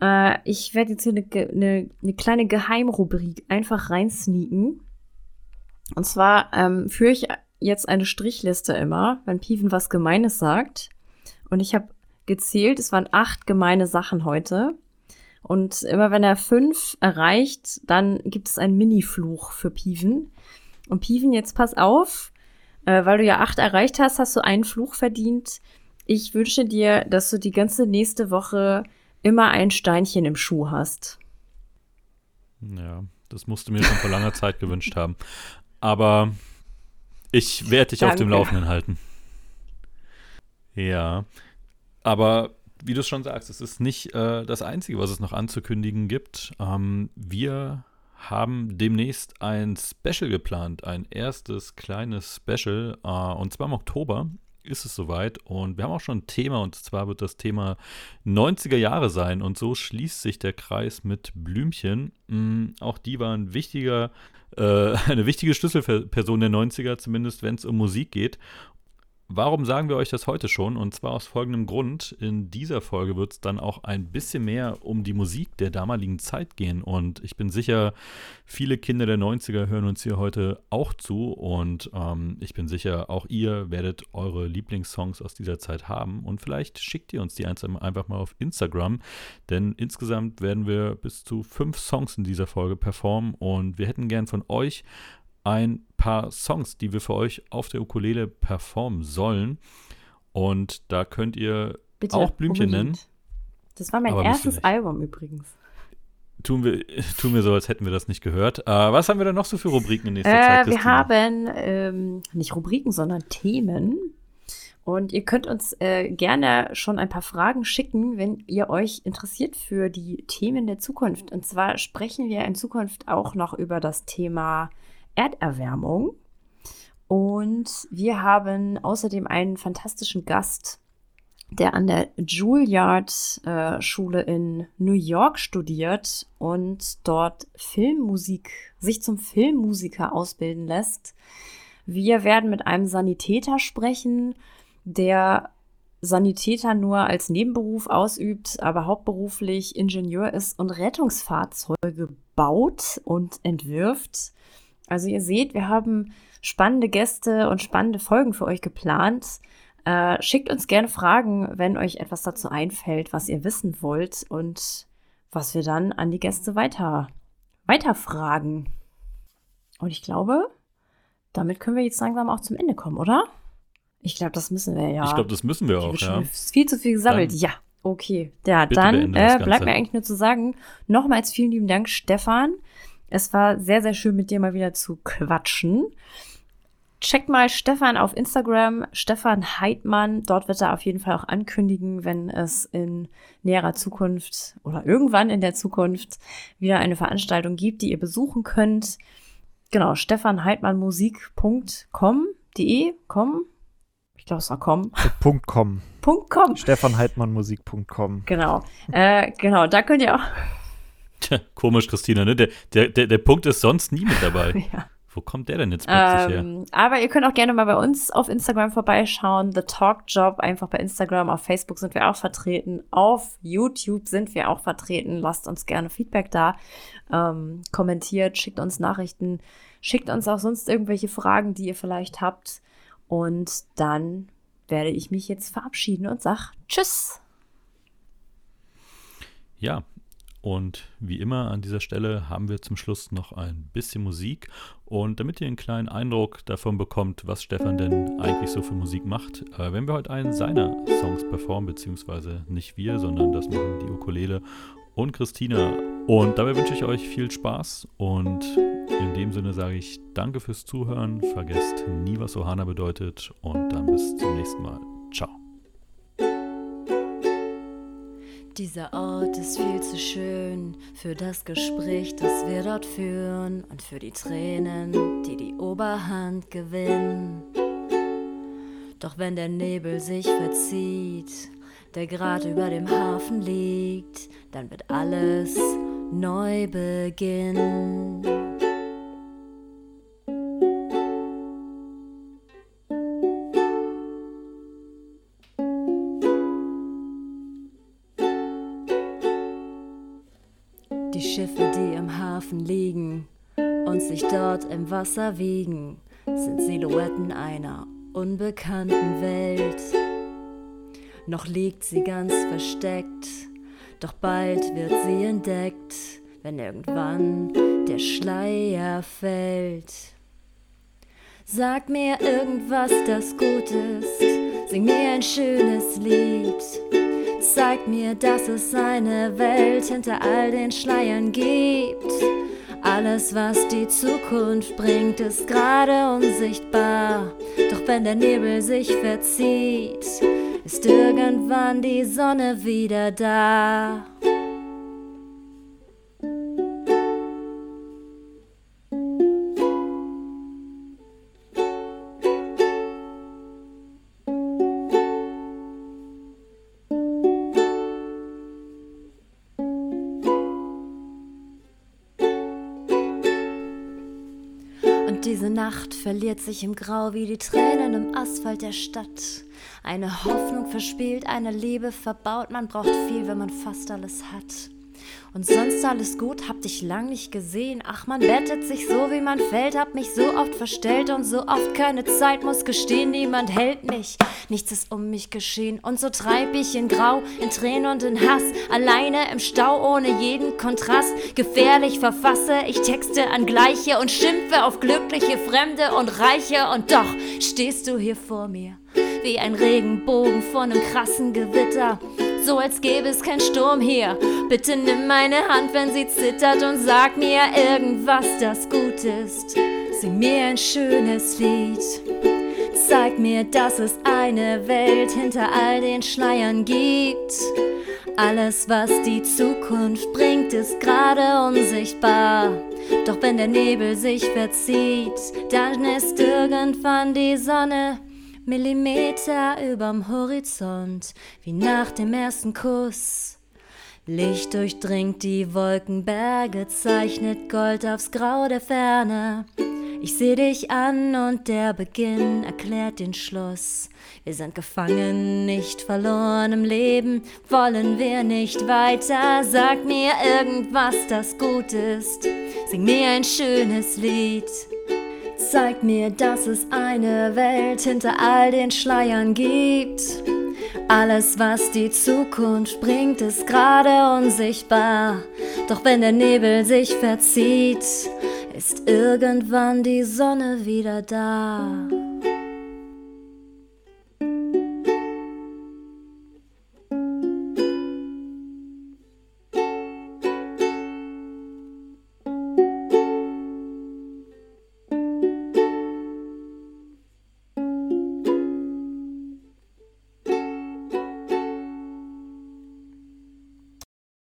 [0.00, 4.80] Äh, ich werde jetzt hier eine, eine, eine kleine Geheimrubrik einfach reinsneaken.
[5.94, 7.28] Und zwar ähm, führe ich
[7.60, 10.90] jetzt eine Strichliste immer, wenn Piven was Gemeines sagt.
[11.50, 11.88] Und ich habe
[12.26, 14.74] gezählt, es waren acht gemeine Sachen heute.
[15.42, 20.32] Und immer wenn er fünf erreicht, dann gibt es einen Mini-Fluch für Piven.
[20.88, 22.32] Und Piven, jetzt pass auf,
[22.86, 25.60] äh, weil du ja acht erreicht hast, hast du einen Fluch verdient.
[26.04, 28.84] Ich wünsche dir, dass du die ganze nächste Woche
[29.22, 31.18] immer ein Steinchen im Schuh hast.
[32.60, 35.16] Ja, das musst du mir schon vor langer Zeit gewünscht haben.
[35.80, 36.32] Aber
[37.30, 38.34] ich werde dich auf dem Danke.
[38.34, 38.98] Laufenden halten.
[40.74, 41.24] Ja,
[42.02, 42.50] aber
[42.84, 46.08] wie du es schon sagst, es ist nicht äh, das Einzige, was es noch anzukündigen
[46.08, 46.52] gibt.
[46.58, 47.84] Ähm, wir
[48.16, 52.98] haben demnächst ein Special geplant, ein erstes kleines Special.
[53.04, 54.30] Äh, und zwar im Oktober
[54.64, 55.38] ist es soweit.
[55.44, 57.76] Und wir haben auch schon ein Thema, und zwar wird das Thema
[58.26, 59.42] 90er Jahre sein.
[59.42, 62.12] Und so schließt sich der Kreis mit Blümchen.
[62.28, 64.10] Mm, auch die war ein wichtiger,
[64.56, 64.62] äh,
[65.06, 68.38] eine wichtige Schlüsselperson der 90er, zumindest wenn es um Musik geht.
[69.34, 70.76] Warum sagen wir euch das heute schon?
[70.76, 72.14] Und zwar aus folgendem Grund.
[72.20, 76.18] In dieser Folge wird es dann auch ein bisschen mehr um die Musik der damaligen
[76.18, 76.82] Zeit gehen.
[76.82, 77.94] Und ich bin sicher,
[78.44, 81.32] viele Kinder der 90er hören uns hier heute auch zu.
[81.32, 86.24] Und ähm, ich bin sicher, auch ihr werdet eure Lieblingssongs aus dieser Zeit haben.
[86.24, 89.00] Und vielleicht schickt ihr uns die einfach mal auf Instagram.
[89.48, 93.32] Denn insgesamt werden wir bis zu fünf Songs in dieser Folge performen.
[93.38, 94.84] Und wir hätten gern von euch
[95.44, 99.58] ein paar Songs, die wir für euch auf der Ukulele performen sollen.
[100.32, 102.84] Und da könnt ihr Bitte, auch Blümchen unbedingt.
[102.84, 102.98] nennen.
[103.76, 105.46] Das war mein erstes Album übrigens.
[106.42, 106.84] Tun wir,
[107.18, 108.66] tun wir so, als hätten wir das nicht gehört.
[108.66, 110.66] Äh, was haben wir denn noch so für Rubriken in nächster äh, Zeit?
[110.66, 113.98] Wir haben ähm, nicht Rubriken, sondern Themen.
[114.84, 119.54] Und ihr könnt uns äh, gerne schon ein paar Fragen schicken, wenn ihr euch interessiert
[119.54, 121.30] für die Themen der Zukunft.
[121.30, 124.70] Und zwar sprechen wir in Zukunft auch noch über das Thema
[125.14, 126.16] Erderwärmung.
[127.08, 130.80] Und wir haben außerdem einen fantastischen Gast,
[131.50, 140.14] der an der Juilliard-Schule äh, in New York studiert und dort Filmmusik, sich zum Filmmusiker
[140.14, 141.14] ausbilden lässt.
[141.84, 144.34] Wir werden mit einem Sanitäter sprechen,
[144.84, 145.50] der
[146.00, 154.32] Sanitäter nur als Nebenberuf ausübt, aber hauptberuflich Ingenieur ist und Rettungsfahrzeuge baut und entwirft.
[154.86, 159.26] Also ihr seht, wir haben spannende Gäste und spannende Folgen für euch geplant.
[159.84, 164.86] Äh, schickt uns gerne Fragen, wenn euch etwas dazu einfällt, was ihr wissen wollt und
[165.30, 167.08] was wir dann an die Gäste weiter,
[167.66, 168.68] weiterfragen.
[169.78, 170.48] Und ich glaube,
[171.32, 173.24] damit können wir jetzt langsam auch zum Ende kommen, oder?
[174.00, 175.04] Ich glaube, das müssen wir ja.
[175.04, 176.22] Ich glaube, das müssen wir auch, ja.
[176.22, 177.30] Viel zu viel gesammelt.
[177.30, 177.50] Dann, ja,
[177.82, 178.32] okay.
[178.46, 180.54] Ja, dann äh, bleibt mir eigentlich nur zu sagen,
[180.86, 182.54] nochmals vielen lieben Dank, Stefan.
[183.12, 185.84] Es war sehr, sehr schön, mit dir mal wieder zu quatschen.
[187.00, 190.22] Checkt mal Stefan auf Instagram, Stefan Heidmann.
[190.22, 193.08] Dort wird er auf jeden Fall auch ankündigen, wenn es in
[193.42, 196.18] näherer Zukunft oder irgendwann in der Zukunft
[196.58, 198.96] wieder eine Veranstaltung gibt, die ihr besuchen könnt.
[199.72, 203.44] Genau, stefanheidmannmusik.com.de, com.
[204.16, 204.90] Ich glaube, es war com.
[205.20, 205.82] Punkt com.
[206.00, 206.56] Punkt com.
[206.56, 208.22] stefanheidmannmusik.com.
[208.24, 208.62] Genau.
[208.90, 210.22] Äh, genau, da könnt ihr auch
[211.38, 212.36] Tja, komisch, Christina, ne?
[212.36, 214.66] Der, der, der, der Punkt ist sonst nie mit dabei.
[214.72, 214.86] ja.
[215.14, 216.64] Wo kommt der denn jetzt plötzlich ähm, her?
[216.72, 219.52] Aber ihr könnt auch gerne mal bei uns auf Instagram vorbeischauen.
[219.52, 221.28] The Talk Job, einfach bei Instagram.
[221.28, 222.82] Auf Facebook sind wir auch vertreten.
[222.90, 225.18] Auf YouTube sind wir auch vertreten.
[225.18, 226.56] Lasst uns gerne Feedback da.
[227.12, 229.40] Ähm, kommentiert, schickt uns Nachrichten,
[229.82, 232.62] schickt uns auch sonst irgendwelche Fragen, die ihr vielleicht habt.
[233.06, 234.28] Und dann
[234.68, 237.20] werde ich mich jetzt verabschieden und sag Tschüss.
[239.58, 239.84] Ja,
[240.42, 244.48] und wie immer an dieser Stelle haben wir zum Schluss noch ein bisschen Musik.
[244.84, 249.06] Und damit ihr einen kleinen Eindruck davon bekommt, was Stefan denn eigentlich so für Musik
[249.06, 253.78] macht, äh, wenn wir heute einen seiner Songs performen, beziehungsweise nicht wir, sondern das machen
[253.80, 254.42] die Ukulele
[254.96, 255.74] und Christina.
[256.08, 258.44] Und dabei wünsche ich euch viel Spaß und
[259.00, 263.86] in dem Sinne sage ich danke fürs Zuhören, vergesst nie, was Ohana bedeutet und dann
[263.86, 264.80] bis zum nächsten Mal.
[265.14, 265.41] Ciao.
[268.58, 273.98] Dieser Ort ist viel zu schön für das Gespräch, das wir dort führen und für
[273.98, 277.42] die Tränen, die die Oberhand gewinnen.
[279.00, 281.32] Doch wenn der Nebel sich verzieht,
[281.94, 285.56] der grad über dem Hafen liegt, dann wird alles
[286.12, 288.51] neu beginnen.
[304.32, 309.80] Dort im Wasser wiegen, sind Silhouetten einer unbekannten Welt.
[311.26, 313.28] Noch liegt sie ganz versteckt,
[314.00, 315.94] doch bald wird sie entdeckt,
[316.42, 317.52] wenn irgendwann
[317.86, 319.92] der Schleier fällt.
[321.44, 326.62] Sag mir irgendwas, das gut ist, sing mir ein schönes Lied.
[327.40, 332.41] Zeig mir, dass es eine Welt hinter all den Schleiern gibt.
[333.04, 337.32] Alles, was die Zukunft bringt, ist gerade unsichtbar.
[337.68, 340.06] Doch wenn der Nebel sich verzieht,
[340.64, 344.06] ist irgendwann die Sonne wieder da.
[365.42, 369.42] Diese Nacht verliert sich im Grau wie die Tränen im Asphalt der Stadt.
[369.82, 374.71] Eine Hoffnung verspielt, eine Liebe verbaut, man braucht viel, wenn man fast alles hat.
[375.34, 377.82] Und sonst alles gut, hab dich lang nicht gesehen.
[377.86, 381.46] Ach, man bettet sich so, wie man fällt, hab mich so oft verstellt und so
[381.46, 384.18] oft keine Zeit, muss gestehen, niemand hält mich.
[384.50, 388.20] Nichts ist um mich geschehen und so treib ich in Grau, in Tränen und in
[388.20, 388.42] Hass.
[388.70, 391.12] Alleine im Stau, ohne jeden Kontrast.
[391.34, 396.68] Gefährlich verfasse ich Texte an Gleiche und schimpfe auf glückliche Fremde und Reiche.
[396.74, 397.08] Und doch
[397.40, 398.76] stehst du hier vor mir,
[399.22, 401.98] wie ein Regenbogen vor einem krassen Gewitter
[402.44, 404.18] so als gäbe es keinen Sturm hier.
[404.48, 409.56] Bitte nimm meine Hand, wenn sie zittert und sag mir irgendwas, das gut ist.
[410.00, 411.80] Sing mir ein schönes Lied.
[412.88, 417.32] Zeig mir, dass es eine Welt hinter all den Schleiern gibt.
[418.16, 422.52] Alles, was die Zukunft bringt, ist gerade unsichtbar.
[423.06, 425.12] Doch wenn der Nebel sich verzieht,
[425.50, 427.98] dann ist irgendwann die Sonne
[428.44, 433.38] Millimeter überm Horizont, wie nach dem ersten Kuss.
[434.04, 439.44] Licht durchdringt die Wolkenberge, zeichnet Gold aufs Grau der Ferne.
[440.00, 443.88] Ich seh dich an und der Beginn erklärt den Schluss.
[444.24, 449.44] Wir sind gefangen, nicht verloren im Leben, wollen wir nicht weiter.
[449.44, 450.10] Sag mir
[450.40, 452.24] irgendwas, das gut ist,
[452.68, 454.50] sing mir ein schönes Lied.
[455.50, 460.00] Zeig mir, dass es eine Welt hinter all den Schleiern gibt.
[460.88, 465.22] Alles, was die Zukunft bringt, ist gerade unsichtbar.
[465.68, 467.84] Doch wenn der Nebel sich verzieht,
[468.56, 471.88] ist irgendwann die Sonne wieder da.